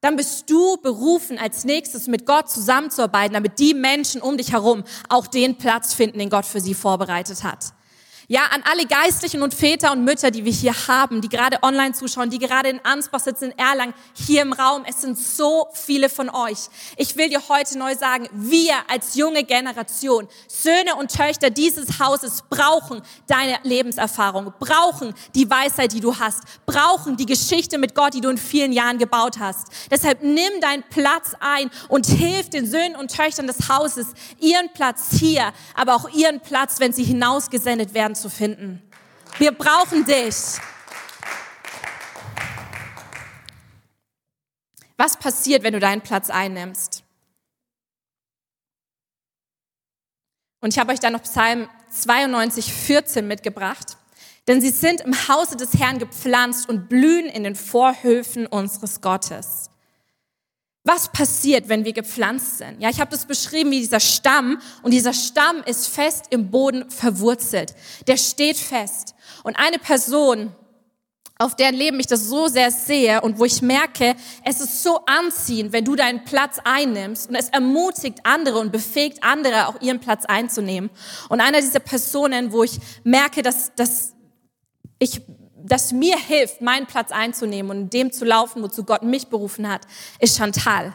Dann 0.00 0.16
bist 0.16 0.50
du 0.50 0.78
berufen, 0.78 1.38
als 1.38 1.64
nächstes 1.64 2.08
mit 2.08 2.26
Gott 2.26 2.50
zusammenzuarbeiten, 2.50 3.34
damit 3.34 3.58
die 3.58 3.72
Menschen 3.72 4.20
um 4.20 4.36
dich 4.36 4.52
herum 4.52 4.82
auch 5.08 5.28
den 5.28 5.58
Platz 5.58 5.94
finden, 5.94 6.18
den 6.18 6.30
Gott 6.30 6.44
für 6.44 6.60
sie 6.60 6.74
vorbereitet 6.74 7.44
hat. 7.44 7.72
Ja, 8.32 8.46
an 8.46 8.62
alle 8.64 8.86
Geistlichen 8.86 9.42
und 9.42 9.52
Väter 9.52 9.92
und 9.92 10.04
Mütter, 10.04 10.30
die 10.30 10.46
wir 10.46 10.52
hier 10.52 10.72
haben, 10.88 11.20
die 11.20 11.28
gerade 11.28 11.62
online 11.62 11.92
zuschauen, 11.92 12.30
die 12.30 12.38
gerade 12.38 12.70
in 12.70 12.82
Ansbach 12.82 13.20
sitzen, 13.20 13.50
in 13.50 13.58
Erlangen, 13.58 13.92
hier 14.14 14.40
im 14.40 14.54
Raum. 14.54 14.86
Es 14.88 15.02
sind 15.02 15.18
so 15.18 15.68
viele 15.74 16.08
von 16.08 16.30
euch. 16.30 16.56
Ich 16.96 17.14
will 17.18 17.28
dir 17.28 17.46
heute 17.50 17.76
neu 17.76 17.94
sagen, 17.94 18.30
wir 18.32 18.72
als 18.88 19.16
junge 19.16 19.44
Generation, 19.44 20.28
Söhne 20.48 20.96
und 20.98 21.14
Töchter 21.14 21.50
dieses 21.50 21.98
Hauses 21.98 22.42
brauchen 22.48 23.02
deine 23.26 23.58
Lebenserfahrung, 23.64 24.54
brauchen 24.58 25.12
die 25.34 25.50
Weisheit, 25.50 25.92
die 25.92 26.00
du 26.00 26.18
hast, 26.18 26.40
brauchen 26.64 27.18
die 27.18 27.26
Geschichte 27.26 27.76
mit 27.76 27.94
Gott, 27.94 28.14
die 28.14 28.22
du 28.22 28.30
in 28.30 28.38
vielen 28.38 28.72
Jahren 28.72 28.96
gebaut 28.96 29.40
hast. 29.40 29.66
Deshalb 29.90 30.22
nimm 30.22 30.58
deinen 30.62 30.84
Platz 30.84 31.32
ein 31.38 31.70
und 31.90 32.06
hilf 32.06 32.48
den 32.48 32.66
Söhnen 32.66 32.96
und 32.96 33.14
Töchtern 33.14 33.46
des 33.46 33.68
Hauses, 33.68 34.06
ihren 34.40 34.72
Platz 34.72 35.08
hier, 35.20 35.52
aber 35.74 35.96
auch 35.96 36.08
ihren 36.08 36.40
Platz, 36.40 36.80
wenn 36.80 36.94
sie 36.94 37.04
hinausgesendet 37.04 37.92
werden 37.92 38.21
zu 38.22 38.30
finden. 38.30 38.80
Wir 39.38 39.52
brauchen 39.52 40.04
dich. 40.04 40.36
Was 44.96 45.18
passiert, 45.18 45.64
wenn 45.64 45.72
du 45.72 45.80
deinen 45.80 46.00
Platz 46.00 46.30
einnimmst? 46.30 47.02
Und 50.60 50.72
ich 50.72 50.78
habe 50.78 50.92
euch 50.92 51.00
da 51.00 51.10
noch 51.10 51.22
Psalm 51.24 51.68
92, 51.90 52.72
14 52.72 53.26
mitgebracht. 53.26 53.96
Denn 54.46 54.60
sie 54.60 54.70
sind 54.70 55.00
im 55.00 55.28
Hause 55.28 55.56
des 55.56 55.74
Herrn 55.74 55.98
gepflanzt 55.98 56.68
und 56.68 56.88
blühen 56.88 57.26
in 57.26 57.42
den 57.42 57.56
Vorhöfen 57.56 58.46
unseres 58.46 59.00
Gottes. 59.00 59.71
Was 60.84 61.12
passiert, 61.12 61.68
wenn 61.68 61.84
wir 61.84 61.92
gepflanzt 61.92 62.58
sind? 62.58 62.80
Ja, 62.80 62.90
ich 62.90 62.98
habe 63.00 63.10
das 63.10 63.26
beschrieben 63.26 63.70
wie 63.70 63.78
dieser 63.78 64.00
Stamm 64.00 64.60
und 64.82 64.90
dieser 64.90 65.12
Stamm 65.12 65.62
ist 65.64 65.86
fest 65.86 66.26
im 66.30 66.50
Boden 66.50 66.90
verwurzelt. 66.90 67.74
Der 68.08 68.16
steht 68.16 68.56
fest. 68.56 69.14
Und 69.44 69.56
eine 69.56 69.78
Person, 69.78 70.52
auf 71.38 71.54
deren 71.54 71.76
Leben 71.76 72.00
ich 72.00 72.08
das 72.08 72.26
so 72.26 72.48
sehr 72.48 72.72
sehe 72.72 73.20
und 73.20 73.38
wo 73.38 73.44
ich 73.44 73.62
merke, 73.62 74.16
es 74.44 74.60
ist 74.60 74.82
so 74.82 75.00
anziehend, 75.06 75.72
wenn 75.72 75.84
du 75.84 75.94
deinen 75.94 76.24
Platz 76.24 76.58
einnimmst 76.64 77.28
und 77.28 77.36
es 77.36 77.48
ermutigt 77.48 78.18
andere 78.24 78.58
und 78.58 78.72
befähigt 78.72 79.22
andere, 79.22 79.68
auch 79.68 79.80
ihren 79.80 80.00
Platz 80.00 80.24
einzunehmen. 80.24 80.90
Und 81.28 81.40
einer 81.40 81.60
dieser 81.60 81.80
Personen, 81.80 82.52
wo 82.52 82.64
ich 82.64 82.78
merke, 83.04 83.42
dass, 83.42 83.72
dass 83.76 84.14
ich 84.98 85.22
das 85.64 85.92
mir 85.92 86.16
hilft, 86.16 86.60
meinen 86.60 86.86
Platz 86.86 87.12
einzunehmen 87.12 87.70
und 87.70 87.92
dem 87.92 88.12
zu 88.12 88.24
laufen, 88.24 88.62
wozu 88.62 88.84
Gott 88.84 89.02
mich 89.02 89.28
berufen 89.28 89.68
hat, 89.68 89.82
ist 90.20 90.36
Chantal. 90.36 90.94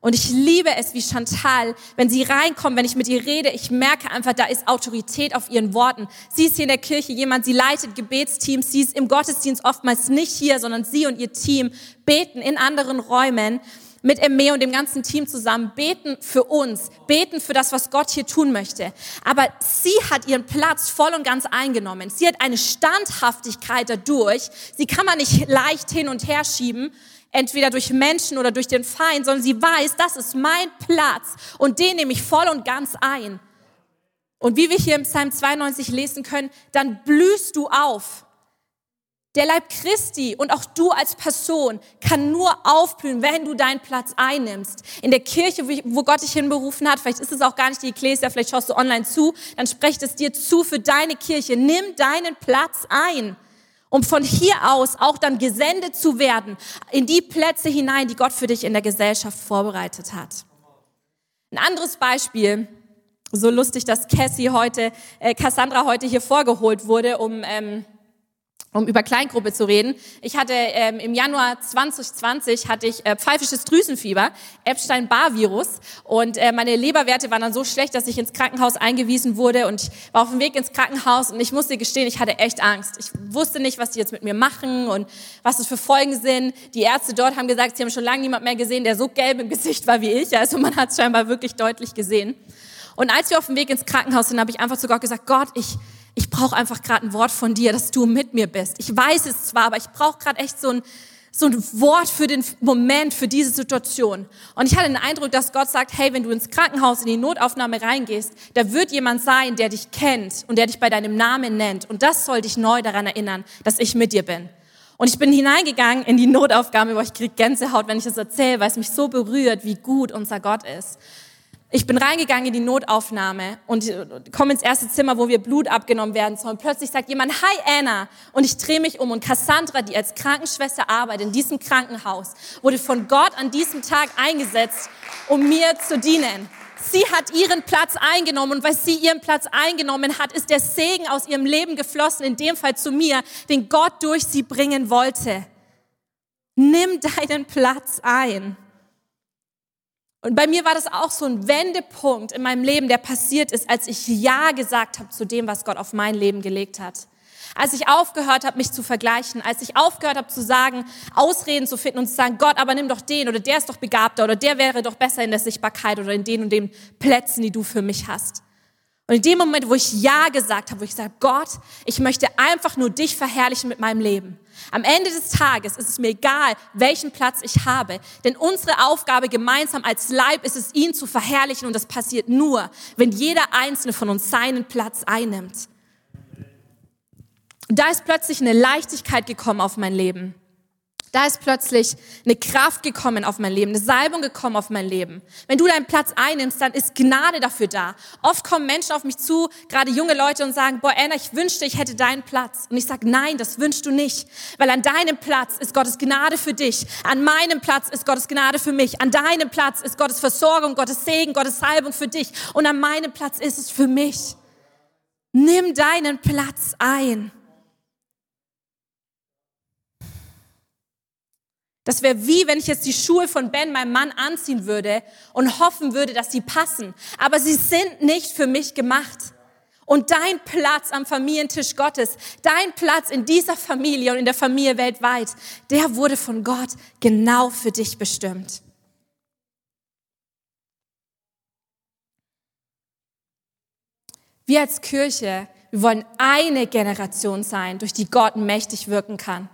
Und 0.00 0.14
ich 0.14 0.30
liebe 0.30 0.70
es 0.76 0.94
wie 0.94 1.02
Chantal, 1.02 1.74
wenn 1.96 2.08
sie 2.08 2.22
reinkommt, 2.22 2.76
wenn 2.76 2.84
ich 2.84 2.94
mit 2.94 3.08
ihr 3.08 3.26
rede, 3.26 3.50
ich 3.50 3.72
merke 3.72 4.10
einfach, 4.10 4.32
da 4.32 4.44
ist 4.44 4.68
Autorität 4.68 5.34
auf 5.34 5.50
ihren 5.50 5.74
Worten. 5.74 6.06
Sie 6.32 6.46
ist 6.46 6.54
hier 6.54 6.64
in 6.64 6.68
der 6.68 6.78
Kirche 6.78 7.12
jemand, 7.12 7.44
sie 7.44 7.52
leitet 7.52 7.96
Gebetsteams, 7.96 8.70
sie 8.70 8.82
ist 8.82 8.96
im 8.96 9.08
Gottesdienst 9.08 9.64
oftmals 9.64 10.08
nicht 10.08 10.30
hier, 10.30 10.60
sondern 10.60 10.84
sie 10.84 11.06
und 11.06 11.18
ihr 11.18 11.32
Team 11.32 11.72
beten 12.06 12.40
in 12.40 12.56
anderen 12.56 13.00
Räumen 13.00 13.60
mit 14.02 14.18
Emme 14.20 14.52
und 14.52 14.60
dem 14.60 14.72
ganzen 14.72 15.02
Team 15.02 15.26
zusammen 15.26 15.72
beten 15.74 16.16
für 16.20 16.44
uns, 16.44 16.90
beten 17.06 17.40
für 17.40 17.52
das, 17.52 17.72
was 17.72 17.90
Gott 17.90 18.10
hier 18.10 18.26
tun 18.26 18.52
möchte. 18.52 18.92
Aber 19.24 19.48
sie 19.60 19.94
hat 20.10 20.26
ihren 20.26 20.46
Platz 20.46 20.88
voll 20.88 21.14
und 21.14 21.24
ganz 21.24 21.46
eingenommen. 21.46 22.10
Sie 22.10 22.26
hat 22.26 22.40
eine 22.40 22.58
Standhaftigkeit 22.58 23.90
dadurch. 23.90 24.48
Sie 24.76 24.86
kann 24.86 25.06
man 25.06 25.18
nicht 25.18 25.48
leicht 25.48 25.90
hin 25.90 26.08
und 26.08 26.26
her 26.26 26.44
schieben, 26.44 26.92
entweder 27.32 27.70
durch 27.70 27.90
Menschen 27.90 28.38
oder 28.38 28.50
durch 28.50 28.68
den 28.68 28.84
Feind, 28.84 29.24
sondern 29.24 29.42
sie 29.42 29.60
weiß, 29.60 29.96
das 29.96 30.16
ist 30.16 30.34
mein 30.34 30.68
Platz 30.86 31.36
und 31.58 31.78
den 31.78 31.96
nehme 31.96 32.12
ich 32.12 32.22
voll 32.22 32.48
und 32.48 32.64
ganz 32.64 32.94
ein. 33.00 33.40
Und 34.38 34.56
wie 34.56 34.70
wir 34.70 34.76
hier 34.76 34.94
im 34.94 35.02
Psalm 35.02 35.32
92 35.32 35.88
lesen 35.88 36.22
können, 36.22 36.50
dann 36.72 37.02
blühst 37.04 37.56
du 37.56 37.66
auf 37.68 38.24
Der 39.38 39.46
Leib 39.46 39.68
Christi 39.68 40.34
und 40.36 40.52
auch 40.52 40.64
du 40.64 40.90
als 40.90 41.14
Person 41.14 41.78
kann 42.00 42.32
nur 42.32 42.58
aufblühen, 42.64 43.22
wenn 43.22 43.44
du 43.44 43.54
deinen 43.54 43.78
Platz 43.78 44.10
einnimmst. 44.16 44.82
In 45.00 45.12
der 45.12 45.20
Kirche, 45.20 45.62
wo 45.84 46.02
Gott 46.02 46.22
dich 46.22 46.32
hinberufen 46.32 46.88
hat, 46.88 46.98
vielleicht 46.98 47.20
ist 47.20 47.30
es 47.30 47.40
auch 47.40 47.54
gar 47.54 47.68
nicht 47.68 47.80
die 47.80 47.90
Ecclesia, 47.90 48.30
vielleicht 48.30 48.50
schaust 48.50 48.68
du 48.68 48.74
online 48.74 49.04
zu, 49.04 49.32
dann 49.56 49.68
sprecht 49.68 50.02
es 50.02 50.16
dir 50.16 50.32
zu 50.32 50.64
für 50.64 50.80
deine 50.80 51.14
Kirche. 51.14 51.56
Nimm 51.56 51.94
deinen 51.94 52.34
Platz 52.40 52.84
ein, 52.88 53.36
um 53.90 54.02
von 54.02 54.24
hier 54.24 54.56
aus 54.64 54.96
auch 54.98 55.18
dann 55.18 55.38
gesendet 55.38 55.94
zu 55.94 56.18
werden 56.18 56.56
in 56.90 57.06
die 57.06 57.22
Plätze 57.22 57.68
hinein, 57.68 58.08
die 58.08 58.16
Gott 58.16 58.32
für 58.32 58.48
dich 58.48 58.64
in 58.64 58.72
der 58.72 58.82
Gesellschaft 58.82 59.38
vorbereitet 59.38 60.14
hat. 60.14 60.46
Ein 61.52 61.58
anderes 61.58 61.96
Beispiel, 61.96 62.66
so 63.30 63.50
lustig, 63.50 63.84
dass 63.84 64.08
Cassie 64.08 64.50
heute, 64.50 64.90
äh, 65.20 65.32
Cassandra 65.36 65.84
heute 65.84 66.08
hier 66.08 66.20
vorgeholt 66.20 66.88
wurde, 66.88 67.18
um 67.18 67.44
ähm, 67.44 67.84
um 68.72 68.86
über 68.86 69.02
Kleingruppe 69.02 69.52
zu 69.52 69.64
reden. 69.64 69.94
Ich 70.20 70.36
hatte 70.36 70.52
ähm, 70.52 70.98
im 70.98 71.14
Januar 71.14 71.60
2020 71.60 72.68
hatte 72.68 72.86
ich 72.86 73.04
äh, 73.06 73.16
pfeifisches 73.16 73.64
Drüsenfieber, 73.64 74.30
Epstein-Barr-Virus 74.64 75.80
und 76.04 76.36
äh, 76.36 76.52
meine 76.52 76.76
Leberwerte 76.76 77.30
waren 77.30 77.40
dann 77.40 77.54
so 77.54 77.64
schlecht, 77.64 77.94
dass 77.94 78.06
ich 78.06 78.18
ins 78.18 78.32
Krankenhaus 78.32 78.76
eingewiesen 78.76 79.36
wurde 79.36 79.66
und 79.66 79.82
ich 79.82 79.90
war 80.12 80.22
auf 80.22 80.30
dem 80.30 80.40
Weg 80.40 80.54
ins 80.54 80.72
Krankenhaus 80.72 81.30
und 81.30 81.40
ich 81.40 81.52
musste 81.52 81.78
gestehen, 81.78 82.06
ich 82.06 82.18
hatte 82.18 82.38
echt 82.38 82.62
Angst. 82.62 82.96
Ich 82.98 83.10
wusste 83.32 83.58
nicht, 83.60 83.78
was 83.78 83.92
die 83.92 84.00
jetzt 84.00 84.12
mit 84.12 84.22
mir 84.22 84.34
machen 84.34 84.88
und 84.88 85.08
was 85.42 85.56
das 85.56 85.66
für 85.66 85.78
Folgen 85.78 86.20
sind. 86.20 86.54
Die 86.74 86.82
Ärzte 86.82 87.14
dort 87.14 87.36
haben 87.36 87.48
gesagt, 87.48 87.76
sie 87.76 87.82
haben 87.82 87.90
schon 87.90 88.04
lange 88.04 88.20
niemand 88.20 88.44
mehr 88.44 88.56
gesehen, 88.56 88.84
der 88.84 88.96
so 88.96 89.08
gelb 89.08 89.40
im 89.40 89.48
Gesicht 89.48 89.86
war 89.86 90.02
wie 90.02 90.10
ich. 90.10 90.36
Also 90.36 90.58
man 90.58 90.76
hat 90.76 90.90
es 90.90 90.96
scheinbar 90.96 91.28
wirklich 91.28 91.54
deutlich 91.54 91.94
gesehen. 91.94 92.36
Und 92.96 93.10
als 93.14 93.30
wir 93.30 93.38
auf 93.38 93.46
dem 93.46 93.56
Weg 93.56 93.70
ins 93.70 93.84
Krankenhaus 93.84 94.28
sind, 94.28 94.40
habe 94.40 94.50
ich 94.50 94.60
einfach 94.60 94.76
zu 94.76 94.88
Gott 94.88 95.00
gesagt, 95.00 95.24
Gott, 95.24 95.48
ich 95.54 95.76
ich 96.18 96.30
brauche 96.30 96.56
einfach 96.56 96.82
gerade 96.82 97.06
ein 97.06 97.12
Wort 97.12 97.30
von 97.30 97.54
dir, 97.54 97.72
dass 97.72 97.92
du 97.92 98.04
mit 98.04 98.34
mir 98.34 98.48
bist. 98.48 98.74
Ich 98.78 98.94
weiß 98.94 99.26
es 99.26 99.44
zwar, 99.46 99.66
aber 99.66 99.76
ich 99.76 99.88
brauche 99.90 100.18
gerade 100.18 100.40
echt 100.40 100.60
so 100.60 100.70
ein, 100.70 100.82
so 101.30 101.46
ein 101.46 101.54
Wort 101.80 102.08
für 102.08 102.26
den 102.26 102.44
Moment, 102.60 103.14
für 103.14 103.28
diese 103.28 103.50
Situation. 103.50 104.26
Und 104.56 104.66
ich 104.66 104.76
hatte 104.76 104.88
den 104.88 104.96
Eindruck, 104.96 105.30
dass 105.30 105.52
Gott 105.52 105.70
sagt, 105.70 105.96
hey, 105.96 106.12
wenn 106.12 106.24
du 106.24 106.30
ins 106.30 106.50
Krankenhaus, 106.50 107.00
in 107.00 107.06
die 107.06 107.16
Notaufnahme 107.16 107.80
reingehst, 107.80 108.32
da 108.54 108.72
wird 108.72 108.90
jemand 108.90 109.22
sein, 109.22 109.54
der 109.54 109.68
dich 109.68 109.92
kennt 109.92 110.44
und 110.48 110.58
der 110.58 110.66
dich 110.66 110.80
bei 110.80 110.90
deinem 110.90 111.16
Namen 111.16 111.56
nennt. 111.56 111.88
Und 111.88 112.02
das 112.02 112.26
soll 112.26 112.40
dich 112.40 112.56
neu 112.56 112.82
daran 112.82 113.06
erinnern, 113.06 113.44
dass 113.62 113.78
ich 113.78 113.94
mit 113.94 114.12
dir 114.12 114.24
bin. 114.24 114.48
Und 114.96 115.08
ich 115.08 115.20
bin 115.20 115.32
hineingegangen 115.32 116.04
in 116.04 116.16
die 116.16 116.26
Notaufgabe, 116.26 116.96
wo 116.96 117.00
ich 117.00 117.12
kriege 117.12 117.34
Gänsehaut, 117.36 117.86
wenn 117.86 117.98
ich 117.98 118.04
das 118.04 118.16
erzähle, 118.16 118.58
weil 118.58 118.70
es 118.70 118.76
mich 118.76 118.90
so 118.90 119.06
berührt, 119.06 119.64
wie 119.64 119.76
gut 119.76 120.10
unser 120.10 120.40
Gott 120.40 120.62
ist. 120.64 120.98
Ich 121.70 121.86
bin 121.86 121.98
reingegangen 121.98 122.46
in 122.46 122.52
die 122.54 122.60
Notaufnahme 122.60 123.58
und 123.66 123.92
komme 124.32 124.52
ins 124.52 124.62
erste 124.62 124.88
Zimmer, 124.88 125.18
wo 125.18 125.28
wir 125.28 125.38
Blut 125.38 125.68
abgenommen 125.68 126.14
werden 126.14 126.38
sollen. 126.38 126.56
Plötzlich 126.56 126.90
sagt 126.90 127.10
jemand, 127.10 127.42
hi 127.42 127.78
Anna. 127.78 128.08
Und 128.32 128.44
ich 128.44 128.56
drehe 128.56 128.80
mich 128.80 129.00
um 129.00 129.10
und 129.10 129.22
Cassandra, 129.22 129.82
die 129.82 129.94
als 129.94 130.14
Krankenschwester 130.14 130.88
arbeitet 130.88 131.26
in 131.26 131.32
diesem 131.32 131.58
Krankenhaus, 131.58 132.32
wurde 132.62 132.78
von 132.78 133.06
Gott 133.06 133.32
an 133.36 133.50
diesem 133.50 133.82
Tag 133.82 134.08
eingesetzt, 134.16 134.88
um 135.28 135.46
mir 135.46 135.74
zu 135.86 135.98
dienen. 135.98 136.48
Sie 136.90 137.04
hat 137.12 137.34
ihren 137.34 137.62
Platz 137.62 137.96
eingenommen 138.00 138.52
und 138.52 138.64
weil 138.64 138.74
sie 138.74 138.94
ihren 138.94 139.20
Platz 139.20 139.44
eingenommen 139.50 140.18
hat, 140.18 140.32
ist 140.32 140.48
der 140.48 140.60
Segen 140.60 141.06
aus 141.08 141.28
ihrem 141.28 141.44
Leben 141.44 141.76
geflossen, 141.76 142.24
in 142.24 142.36
dem 142.36 142.56
Fall 142.56 142.76
zu 142.76 142.90
mir, 142.90 143.22
den 143.50 143.68
Gott 143.68 144.02
durch 144.02 144.24
sie 144.24 144.42
bringen 144.42 144.88
wollte. 144.88 145.44
Nimm 146.54 146.98
deinen 147.00 147.44
Platz 147.44 148.00
ein. 148.02 148.56
Und 150.20 150.34
bei 150.34 150.48
mir 150.48 150.64
war 150.64 150.74
das 150.74 150.88
auch 150.88 151.10
so 151.10 151.26
ein 151.26 151.46
Wendepunkt 151.46 152.32
in 152.32 152.42
meinem 152.42 152.64
Leben, 152.64 152.88
der 152.88 152.98
passiert 152.98 153.52
ist, 153.52 153.70
als 153.70 153.86
ich 153.86 154.08
Ja 154.08 154.50
gesagt 154.50 154.98
habe 154.98 155.10
zu 155.10 155.24
dem, 155.24 155.46
was 155.46 155.64
Gott 155.64 155.76
auf 155.76 155.92
mein 155.92 156.14
Leben 156.14 156.42
gelegt 156.42 156.80
hat. 156.80 157.06
Als 157.54 157.72
ich 157.72 157.88
aufgehört 157.88 158.44
habe, 158.44 158.58
mich 158.58 158.72
zu 158.72 158.82
vergleichen, 158.82 159.42
als 159.42 159.62
ich 159.62 159.76
aufgehört 159.76 160.16
habe 160.16 160.28
zu 160.28 160.42
sagen, 160.42 160.84
Ausreden 161.14 161.66
zu 161.66 161.76
finden 161.76 162.00
und 162.00 162.06
zu 162.06 162.14
sagen, 162.14 162.36
Gott, 162.38 162.58
aber 162.58 162.74
nimm 162.74 162.88
doch 162.88 163.00
den 163.00 163.28
oder 163.28 163.38
der 163.38 163.58
ist 163.58 163.68
doch 163.68 163.76
begabter 163.76 164.24
oder 164.24 164.36
der 164.36 164.58
wäre 164.58 164.82
doch 164.82 164.96
besser 164.96 165.22
in 165.22 165.30
der 165.30 165.40
Sichtbarkeit 165.40 165.98
oder 165.98 166.12
in 166.12 166.24
den 166.24 166.42
und 166.42 166.50
den 166.50 166.70
Plätzen, 166.98 167.42
die 167.42 167.50
du 167.50 167.62
für 167.62 167.82
mich 167.82 168.06
hast. 168.08 168.42
Und 169.08 169.14
in 169.14 169.22
dem 169.22 169.38
Moment, 169.38 169.66
wo 169.66 169.74
ich 169.74 170.02
Ja 170.02 170.28
gesagt 170.28 170.70
habe, 170.70 170.82
wo 170.82 170.84
ich 170.84 170.94
sage, 170.94 171.14
Gott, 171.18 171.48
ich 171.86 171.98
möchte 171.98 172.26
einfach 172.38 172.76
nur 172.76 172.90
dich 172.90 173.16
verherrlichen 173.16 173.70
mit 173.70 173.80
meinem 173.80 174.00
Leben. 174.00 174.38
Am 174.70 174.84
Ende 174.84 175.08
des 175.08 175.30
Tages 175.30 175.78
ist 175.78 175.88
es 175.88 175.98
mir 175.98 176.08
egal, 176.08 176.52
welchen 176.74 177.10
Platz 177.10 177.38
ich 177.42 177.64
habe, 177.64 178.00
denn 178.24 178.36
unsere 178.36 178.86
Aufgabe 178.86 179.30
gemeinsam 179.30 179.82
als 179.82 180.10
Leib 180.10 180.44
ist 180.44 180.56
es, 180.56 180.74
ihn 180.74 180.92
zu 180.92 181.06
verherrlichen 181.06 181.66
und 181.66 181.72
das 181.72 181.86
passiert 181.86 182.28
nur, 182.28 182.70
wenn 182.96 183.10
jeder 183.10 183.54
einzelne 183.54 183.94
von 183.94 184.10
uns 184.10 184.28
seinen 184.28 184.66
Platz 184.66 185.04
einnimmt. 185.06 185.54
da 187.68 187.88
ist 187.88 188.04
plötzlich 188.04 188.42
eine 188.42 188.52
Leichtigkeit 188.52 189.26
gekommen 189.26 189.62
auf 189.62 189.78
mein 189.78 189.94
Leben. 189.94 190.34
Da 191.12 191.26
ist 191.26 191.40
plötzlich 191.40 191.96
eine 192.24 192.36
Kraft 192.36 192.82
gekommen 192.82 193.24
auf 193.24 193.38
mein 193.38 193.52
Leben, 193.52 193.70
eine 193.70 193.80
Salbung 193.80 194.20
gekommen 194.20 194.56
auf 194.56 194.68
mein 194.70 194.86
Leben. 194.86 195.22
Wenn 195.46 195.58
du 195.58 195.66
deinen 195.66 195.86
Platz 195.86 196.12
einnimmst, 196.16 196.60
dann 196.60 196.72
ist 196.72 196.94
Gnade 196.94 197.40
dafür 197.40 197.66
da. 197.66 197.94
Oft 198.22 198.44
kommen 198.44 198.66
Menschen 198.66 198.92
auf 198.92 199.04
mich 199.04 199.16
zu, 199.16 199.48
gerade 199.68 199.90
junge 199.90 200.14
Leute, 200.14 200.44
und 200.44 200.54
sagen, 200.54 200.80
boah, 200.80 200.92
Anna, 200.96 201.14
ich 201.14 201.34
wünschte, 201.34 201.64
ich 201.64 201.78
hätte 201.78 201.94
deinen 201.94 202.22
Platz. 202.22 202.66
Und 202.68 202.76
ich 202.76 202.86
sage, 202.86 203.08
nein, 203.08 203.38
das 203.38 203.58
wünschst 203.58 203.86
du 203.86 203.90
nicht. 203.90 204.28
Weil 204.58 204.70
an 204.70 204.82
deinem 204.82 205.16
Platz 205.16 205.56
ist 205.58 205.74
Gottes 205.74 205.98
Gnade 205.98 206.36
für 206.36 206.54
dich. 206.54 206.86
An 207.04 207.24
meinem 207.24 207.60
Platz 207.60 207.88
ist 207.88 208.04
Gottes 208.04 208.28
Gnade 208.28 208.58
für 208.58 208.72
mich. 208.72 209.00
An 209.00 209.10
deinem 209.10 209.50
Platz 209.50 209.80
ist 209.80 209.96
Gottes 209.96 210.20
Versorgung, 210.20 210.74
Gottes 210.74 211.04
Segen, 211.04 211.32
Gottes 211.32 211.58
Salbung 211.58 211.92
für 211.92 212.08
dich. 212.08 212.32
Und 212.54 212.66
an 212.66 212.78
meinem 212.80 213.12
Platz 213.12 213.38
ist 213.38 213.58
es 213.58 213.70
für 213.70 213.86
mich. 213.86 214.36
Nimm 215.32 215.74
deinen 215.74 216.18
Platz 216.18 216.74
ein. 216.78 217.32
Das 221.88 222.02
wäre 222.02 222.26
wie, 222.26 222.46
wenn 222.46 222.58
ich 222.58 222.66
jetzt 222.66 222.84
die 222.84 222.92
Schuhe 222.92 223.26
von 223.28 223.50
Ben, 223.50 223.72
meinem 223.72 223.92
Mann, 223.92 224.10
anziehen 224.10 224.66
würde 224.66 225.02
und 225.32 225.58
hoffen 225.58 225.94
würde, 225.94 226.12
dass 226.12 226.30
sie 226.30 226.42
passen. 226.42 226.92
Aber 227.16 227.40
sie 227.40 227.54
sind 227.54 228.02
nicht 228.02 228.30
für 228.32 228.46
mich 228.46 228.74
gemacht. 228.74 229.32
Und 229.86 230.10
dein 230.10 230.38
Platz 230.44 230.92
am 230.92 231.06
Familientisch 231.06 231.76
Gottes, 231.76 232.18
dein 232.42 232.74
Platz 232.74 233.08
in 233.08 233.24
dieser 233.24 233.56
Familie 233.56 234.12
und 234.12 234.18
in 234.18 234.26
der 234.26 234.34
Familie 234.34 234.76
weltweit, 234.76 235.28
der 235.70 235.96
wurde 235.96 236.18
von 236.18 236.44
Gott 236.44 236.68
genau 237.00 237.48
für 237.48 237.72
dich 237.72 237.96
bestimmt. 237.96 238.60
Wir 244.44 244.60
als 244.60 244.82
Kirche, 244.82 245.48
wir 245.70 245.80
wollen 245.80 246.04
eine 246.18 246.66
Generation 246.66 247.42
sein, 247.42 247.78
durch 247.78 247.94
die 247.94 248.10
Gott 248.10 248.36
mächtig 248.36 248.88
wirken 248.88 249.16
kann. 249.16 249.48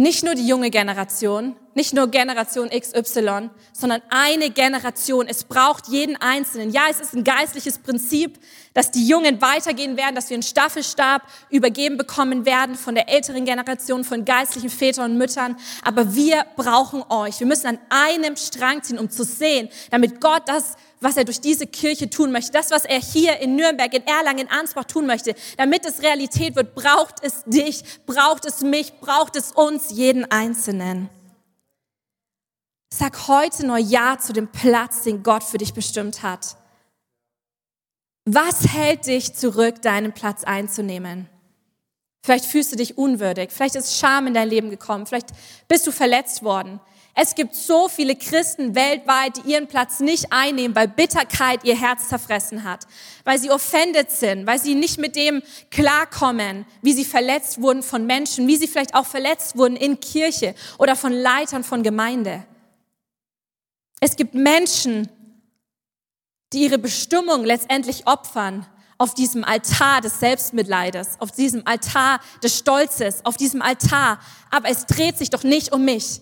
Nicht 0.00 0.24
nur 0.24 0.34
die 0.34 0.46
junge 0.48 0.70
Generation, 0.70 1.56
nicht 1.80 1.94
nur 1.94 2.08
Generation 2.08 2.68
XY, 2.68 3.48
sondern 3.72 4.02
eine 4.10 4.50
Generation. 4.50 5.26
Es 5.26 5.44
braucht 5.44 5.88
jeden 5.88 6.14
Einzelnen. 6.16 6.72
Ja, 6.72 6.82
es 6.90 7.00
ist 7.00 7.14
ein 7.14 7.24
geistliches 7.24 7.78
Prinzip, 7.78 8.38
dass 8.74 8.90
die 8.90 9.08
Jungen 9.08 9.40
weitergehen 9.40 9.96
werden, 9.96 10.14
dass 10.14 10.28
wir 10.28 10.34
einen 10.34 10.42
Staffelstab 10.42 11.22
übergeben 11.48 11.96
bekommen 11.96 12.44
werden 12.44 12.74
von 12.74 12.94
der 12.94 13.08
älteren 13.08 13.46
Generation, 13.46 14.04
von 14.04 14.26
geistlichen 14.26 14.68
Vätern 14.68 15.12
und 15.12 15.16
Müttern. 15.16 15.56
Aber 15.82 16.14
wir 16.14 16.44
brauchen 16.54 17.02
euch. 17.08 17.40
Wir 17.40 17.46
müssen 17.46 17.68
an 17.68 17.78
einem 17.88 18.36
Strang 18.36 18.82
ziehen, 18.82 18.98
um 18.98 19.08
zu 19.08 19.24
sehen, 19.24 19.70
damit 19.90 20.20
Gott 20.20 20.42
das 20.46 20.76
was 21.02 21.16
er 21.16 21.24
durch 21.24 21.40
diese 21.40 21.66
Kirche 21.66 22.10
tun 22.10 22.30
möchte, 22.30 22.52
das, 22.52 22.70
was 22.70 22.84
er 22.84 23.00
hier 23.00 23.38
in 23.38 23.56
Nürnberg, 23.56 23.90
in 23.94 24.06
Erlangen, 24.06 24.40
in 24.40 24.50
Ansbach 24.50 24.84
tun 24.84 25.06
möchte, 25.06 25.34
damit 25.56 25.86
es 25.86 26.02
Realität 26.02 26.56
wird, 26.56 26.74
braucht 26.74 27.14
es 27.22 27.42
dich, 27.46 27.82
braucht 28.04 28.44
es 28.44 28.60
mich, 28.60 28.92
braucht 29.00 29.34
es 29.36 29.52
uns, 29.52 29.92
jeden 29.92 30.30
Einzelnen. 30.30 31.08
Sag 32.92 33.28
heute 33.28 33.64
neu 33.66 33.78
Ja 33.78 34.18
zu 34.18 34.32
dem 34.32 34.48
Platz, 34.48 35.02
den 35.04 35.22
Gott 35.22 35.44
für 35.44 35.58
dich 35.58 35.72
bestimmt 35.72 36.22
hat. 36.22 36.56
Was 38.24 38.68
hält 38.68 39.06
dich 39.06 39.34
zurück, 39.34 39.80
deinen 39.80 40.12
Platz 40.12 40.44
einzunehmen? 40.44 41.28
Vielleicht 42.22 42.44
fühlst 42.44 42.72
du 42.72 42.76
dich 42.76 42.98
unwürdig, 42.98 43.50
vielleicht 43.50 43.76
ist 43.76 43.96
Scham 43.98 44.26
in 44.26 44.34
dein 44.34 44.48
Leben 44.48 44.68
gekommen, 44.68 45.06
vielleicht 45.06 45.30
bist 45.68 45.86
du 45.86 45.92
verletzt 45.92 46.42
worden. 46.42 46.78
Es 47.14 47.34
gibt 47.34 47.54
so 47.54 47.88
viele 47.88 48.14
Christen 48.14 48.74
weltweit, 48.74 49.38
die 49.38 49.52
ihren 49.52 49.66
Platz 49.66 50.00
nicht 50.00 50.26
einnehmen, 50.30 50.76
weil 50.76 50.86
Bitterkeit 50.88 51.64
ihr 51.64 51.80
Herz 51.80 52.08
zerfressen 52.08 52.64
hat, 52.64 52.86
weil 53.24 53.38
sie 53.38 53.50
offended 53.50 54.10
sind, 54.10 54.46
weil 54.46 54.60
sie 54.60 54.74
nicht 54.74 54.98
mit 54.98 55.16
dem 55.16 55.42
klarkommen, 55.70 56.66
wie 56.82 56.92
sie 56.92 57.04
verletzt 57.04 57.62
wurden 57.62 57.82
von 57.82 58.06
Menschen, 58.06 58.46
wie 58.46 58.56
sie 58.56 58.68
vielleicht 58.68 58.94
auch 58.94 59.06
verletzt 59.06 59.56
wurden 59.56 59.76
in 59.76 59.98
Kirche 60.00 60.54
oder 60.78 60.96
von 60.96 61.12
Leitern 61.12 61.64
von 61.64 61.82
Gemeinde. 61.82 62.44
Es 64.00 64.16
gibt 64.16 64.34
Menschen, 64.34 65.08
die 66.52 66.64
ihre 66.64 66.78
Bestimmung 66.78 67.44
letztendlich 67.44 68.06
opfern 68.06 68.66
auf 68.98 69.14
diesem 69.14 69.44
Altar 69.44 70.00
des 70.00 70.20
Selbstmitleides, 70.20 71.20
auf 71.20 71.30
diesem 71.32 71.66
Altar 71.66 72.20
des 72.42 72.58
Stolzes, 72.58 73.24
auf 73.24 73.36
diesem 73.36 73.62
Altar. 73.62 74.18
Aber 74.50 74.68
es 74.68 74.86
dreht 74.86 75.16
sich 75.16 75.30
doch 75.30 75.42
nicht 75.42 75.72
um 75.72 75.84
mich. 75.84 76.20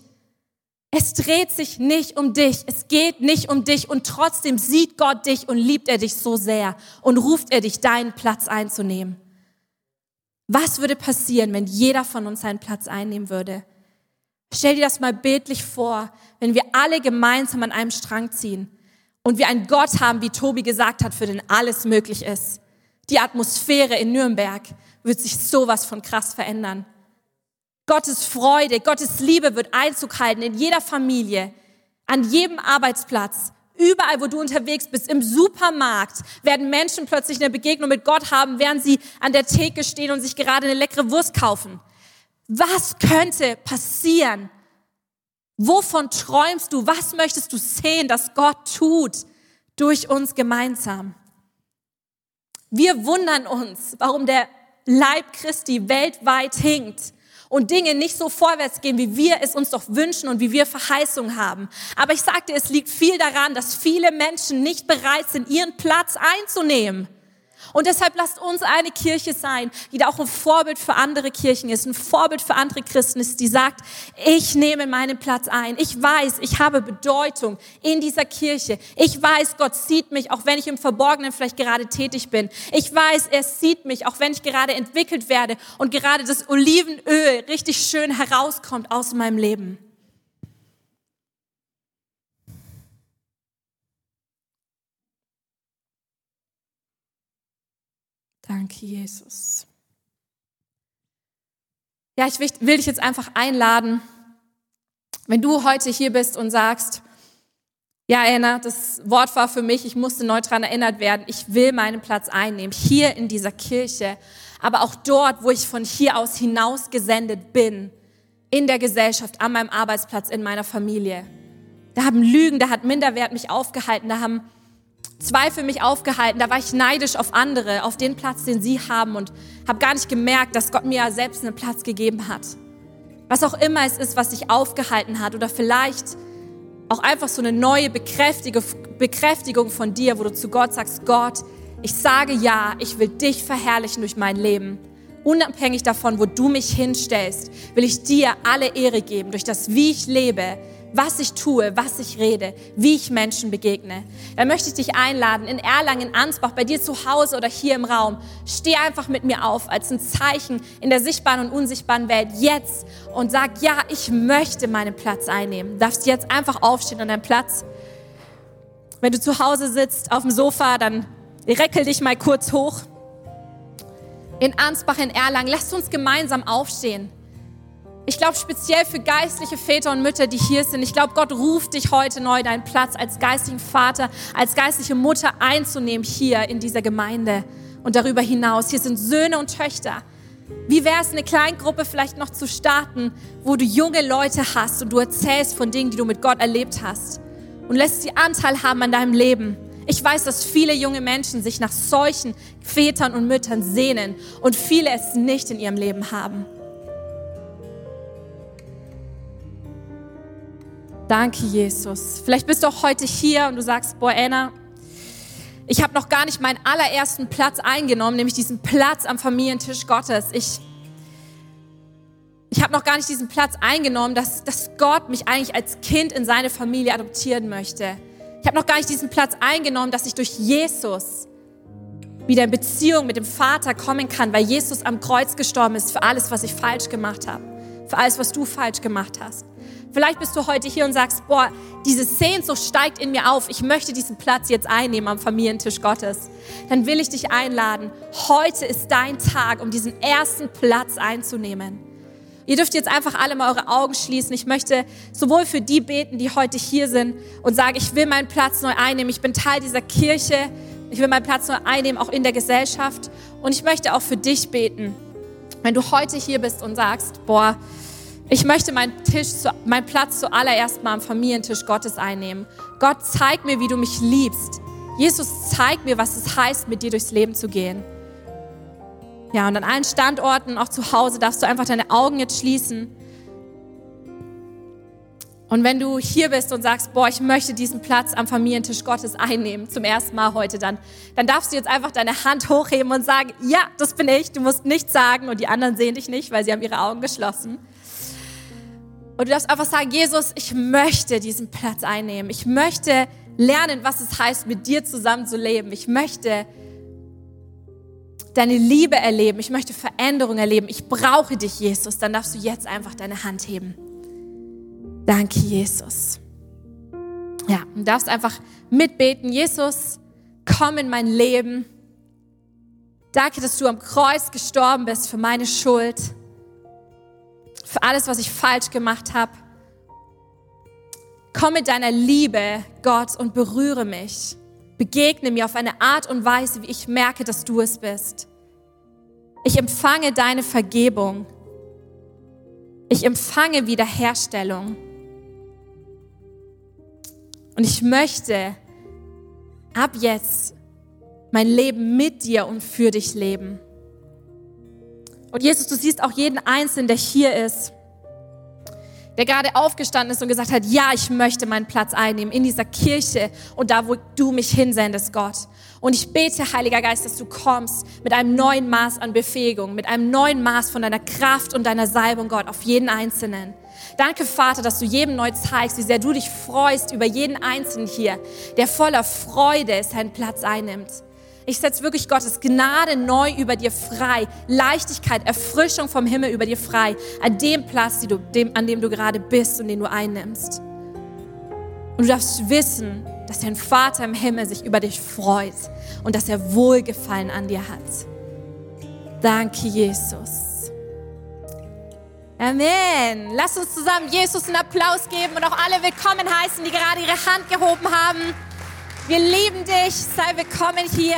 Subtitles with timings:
[0.91, 5.25] Es dreht sich nicht um dich, es geht nicht um dich und trotzdem sieht Gott
[5.27, 9.17] dich und liebt er dich so sehr und ruft er dich, deinen Platz einzunehmen.
[10.47, 13.63] Was würde passieren, wenn jeder von uns seinen Platz einnehmen würde?
[14.53, 18.69] Stell dir das mal bildlich vor, wenn wir alle gemeinsam an einem Strang ziehen
[19.23, 22.61] und wir einen Gott haben, wie Tobi gesagt hat, für den alles möglich ist.
[23.09, 24.63] Die Atmosphäre in Nürnberg
[25.03, 26.85] wird sich sowas von krass verändern.
[27.85, 31.51] Gottes Freude, Gottes Liebe wird Einzug halten in jeder Familie,
[32.05, 37.89] an jedem Arbeitsplatz, überall, wo du unterwegs bist, im Supermarkt, werden Menschen plötzlich eine Begegnung
[37.89, 41.33] mit Gott haben, während sie an der Theke stehen und sich gerade eine leckere Wurst
[41.33, 41.79] kaufen.
[42.49, 44.49] Was könnte passieren?
[45.57, 46.87] Wovon träumst du?
[46.87, 49.17] Was möchtest du sehen, dass Gott tut
[49.75, 51.13] durch uns gemeinsam?
[52.71, 54.47] Wir wundern uns, warum der
[54.85, 57.13] Leib Christi weltweit hinkt
[57.49, 60.65] und Dinge nicht so vorwärts gehen, wie wir es uns doch wünschen und wie wir
[60.65, 61.69] Verheißung haben.
[61.95, 66.15] Aber ich sagte, es liegt viel daran, dass viele Menschen nicht bereit sind, ihren Platz
[66.17, 67.07] einzunehmen.
[67.73, 71.69] Und deshalb lasst uns eine Kirche sein, die da auch ein Vorbild für andere Kirchen
[71.69, 73.81] ist, ein Vorbild für andere Christen ist, die sagt,
[74.25, 75.77] ich nehme meinen Platz ein.
[75.77, 78.79] Ich weiß, ich habe Bedeutung in dieser Kirche.
[78.95, 82.49] Ich weiß, Gott sieht mich, auch wenn ich im Verborgenen vielleicht gerade tätig bin.
[82.71, 87.43] Ich weiß, er sieht mich, auch wenn ich gerade entwickelt werde und gerade das Olivenöl
[87.47, 89.88] richtig schön herauskommt aus meinem Leben.
[98.49, 99.67] Danke, Jesus.
[102.17, 104.01] Ja, ich will, dich jetzt einfach einladen,
[105.27, 107.03] wenn du heute hier bist und sagst,
[108.07, 111.73] ja, Anna, das Wort war für mich, ich musste neu daran erinnert werden, ich will
[111.73, 114.17] meinen Platz einnehmen, hier in dieser Kirche,
[114.59, 117.91] aber auch dort, wo ich von hier aus hinaus gesendet bin,
[118.49, 121.23] in der Gesellschaft, an meinem Arbeitsplatz, in meiner Familie.
[121.93, 124.41] Da haben Lügen, da hat Minderwert mich aufgehalten, da haben
[125.19, 129.17] Zweifel mich aufgehalten, da war ich neidisch auf andere, auf den Platz, den sie haben
[129.17, 129.33] und
[129.67, 132.41] habe gar nicht gemerkt, dass Gott mir ja selbst einen Platz gegeben hat.
[133.27, 136.17] Was auch immer es ist, was dich aufgehalten hat oder vielleicht
[136.87, 141.43] auch einfach so eine neue Bekräftigung von dir, wo du zu Gott sagst, Gott,
[141.81, 144.79] ich sage ja, ich will dich verherrlichen durch mein Leben.
[145.25, 149.91] Unabhängig davon, wo du mich hinstellst, will ich dir alle Ehre geben durch das, wie
[149.91, 150.57] ich lebe,
[150.93, 154.03] was ich tue, was ich rede, wie ich Menschen begegne,
[154.35, 157.75] dann möchte ich dich einladen, in Erlangen, in Ansbach, bei dir zu Hause oder hier
[157.75, 162.09] im Raum, steh einfach mit mir auf als ein Zeichen in der sichtbaren und unsichtbaren
[162.09, 165.73] Welt jetzt und sag, ja, ich möchte meinen Platz einnehmen.
[165.73, 167.63] Du darfst jetzt einfach aufstehen an deinem Platz.
[169.01, 171.05] Wenn du zu Hause sitzt auf dem Sofa, dann
[171.47, 172.81] reckel dich mal kurz hoch.
[174.39, 177.11] In Ansbach, in Erlangen, lasst uns gemeinsam aufstehen.
[178.09, 180.81] Ich glaube speziell für geistliche Väter und Mütter, die hier sind.
[180.81, 185.33] Ich glaube, Gott ruft dich heute neu, deinen Platz als geistlichen Vater, als geistliche Mutter
[185.37, 187.43] einzunehmen hier in dieser Gemeinde
[187.83, 188.71] und darüber hinaus.
[188.71, 190.01] Hier sind Söhne und Töchter.
[190.67, 193.11] Wie wäre es, eine Kleingruppe vielleicht noch zu starten,
[193.43, 196.79] wo du junge Leute hast und du erzählst von Dingen, die du mit Gott erlebt
[196.81, 197.21] hast
[197.67, 199.55] und lässt sie Anteil haben an deinem Leben.
[199.85, 204.89] Ich weiß, dass viele junge Menschen sich nach solchen Vätern und Müttern sehnen und viele
[204.89, 206.47] es nicht in ihrem Leben haben.
[211.09, 212.21] Danke, Jesus.
[212.23, 214.51] Vielleicht bist du auch heute hier und du sagst, boah, Anna,
[215.65, 220.25] ich habe noch gar nicht meinen allerersten Platz eingenommen, nämlich diesen Platz am Familientisch Gottes.
[220.33, 220.59] Ich,
[222.51, 226.11] ich habe noch gar nicht diesen Platz eingenommen, dass, dass Gott mich eigentlich als Kind
[226.11, 227.97] in seine Familie adoptieren möchte.
[228.41, 231.27] Ich habe noch gar nicht diesen Platz eingenommen, dass ich durch Jesus
[232.27, 236.03] wieder in Beziehung mit dem Vater kommen kann, weil Jesus am Kreuz gestorben ist für
[236.03, 237.43] alles, was ich falsch gemacht habe,
[237.87, 239.48] für alles, was du falsch gemacht hast.
[239.91, 241.51] Vielleicht bist du heute hier und sagst, boah,
[241.85, 243.49] diese Sehnsucht steigt in mir auf.
[243.49, 246.29] Ich möchte diesen Platz jetzt einnehmen am Familientisch Gottes.
[246.69, 247.89] Dann will ich dich einladen.
[248.27, 251.79] Heute ist dein Tag, um diesen ersten Platz einzunehmen.
[252.45, 254.33] Ihr dürft jetzt einfach alle mal eure Augen schließen.
[254.33, 258.27] Ich möchte sowohl für die beten, die heute hier sind und sagen, ich will meinen
[258.27, 259.09] Platz neu einnehmen.
[259.09, 260.35] Ich bin Teil dieser Kirche.
[260.91, 263.11] Ich will meinen Platz neu einnehmen, auch in der Gesellschaft.
[263.41, 264.95] Und ich möchte auch für dich beten.
[265.61, 267.57] Wenn du heute hier bist und sagst, boah,
[268.29, 269.29] ich möchte meinen, Tisch,
[269.65, 272.45] meinen Platz zuallererst mal am Familientisch Gottes einnehmen.
[272.79, 274.61] Gott, zeig mir, wie du mich liebst.
[274.99, 277.83] Jesus, zeig mir, was es heißt, mit dir durchs Leben zu gehen.
[279.33, 282.95] Ja, und an allen Standorten, auch zu Hause, darfst du einfach deine Augen jetzt schließen.
[285.49, 289.15] Und wenn du hier bist und sagst, boah, ich möchte diesen Platz am Familientisch Gottes
[289.15, 290.77] einnehmen, zum ersten Mal heute dann,
[291.15, 294.41] dann darfst du jetzt einfach deine Hand hochheben und sagen, ja, das bin ich, du
[294.41, 297.57] musst nichts sagen und die anderen sehen dich nicht, weil sie haben ihre Augen geschlossen.
[299.19, 302.29] Und du darfst einfach sagen, Jesus, ich möchte diesen Platz einnehmen.
[302.31, 303.05] Ich möchte
[303.35, 305.73] lernen, was es heißt, mit dir zusammen zu leben.
[305.73, 306.45] Ich möchte
[308.33, 312.65] deine Liebe erleben, ich möchte Veränderung erleben, ich brauche dich, Jesus, dann darfst du jetzt
[312.65, 313.75] einfach deine Hand heben.
[315.05, 316.21] Danke, Jesus.
[317.49, 318.39] Ja, du darfst einfach
[318.69, 319.99] mitbeten, Jesus,
[320.45, 321.65] komm in mein Leben.
[323.11, 325.99] Danke, dass du am Kreuz gestorben bist für meine Schuld,
[327.69, 329.31] für alles, was ich falsch gemacht habe.
[331.39, 334.35] Komm mit deiner Liebe, Gott, und berühre mich.
[334.79, 338.27] Begegne mir auf eine Art und Weise, wie ich merke, dass du es bist.
[339.43, 341.27] Ich empfange deine Vergebung.
[342.89, 344.75] Ich empfange Wiederherstellung.
[347.55, 348.55] Und ich möchte
[349.75, 350.55] ab jetzt
[351.31, 353.59] mein Leben mit dir und für dich leben.
[355.31, 357.73] Und Jesus, du siehst auch jeden Einzelnen, der hier ist
[359.19, 362.63] der gerade aufgestanden ist und gesagt hat, ja, ich möchte meinen Platz einnehmen in dieser
[362.63, 365.35] Kirche und da, wo du mich hinsendest, Gott.
[365.81, 369.89] Und ich bete, Heiliger Geist, dass du kommst mit einem neuen Maß an Befähigung, mit
[369.89, 373.53] einem neuen Maß von deiner Kraft und deiner Salbung, Gott, auf jeden Einzelnen.
[373.97, 377.87] Danke, Vater, dass du jedem neu zeigst, wie sehr du dich freust über jeden Einzelnen
[377.87, 378.19] hier,
[378.55, 380.91] der voller Freude seinen Platz einnimmt.
[381.49, 384.27] Ich setze wirklich Gottes Gnade neu über dir frei.
[384.45, 386.95] Leichtigkeit, Erfrischung vom Himmel über dir frei.
[387.23, 390.59] An dem Platz, du, dem, an dem du gerade bist und den du einnimmst.
[390.59, 395.55] Und du darfst wissen, dass dein Vater im Himmel sich über dich freut
[396.03, 397.81] und dass er Wohlgefallen an dir hat.
[399.19, 400.71] Danke, Jesus.
[402.37, 403.31] Amen.
[403.33, 407.13] Lass uns zusammen Jesus einen Applaus geben und auch alle willkommen heißen, die gerade ihre
[407.25, 408.35] Hand gehoben haben.
[409.09, 409.95] Wir lieben dich.
[409.95, 411.15] Sei willkommen hier.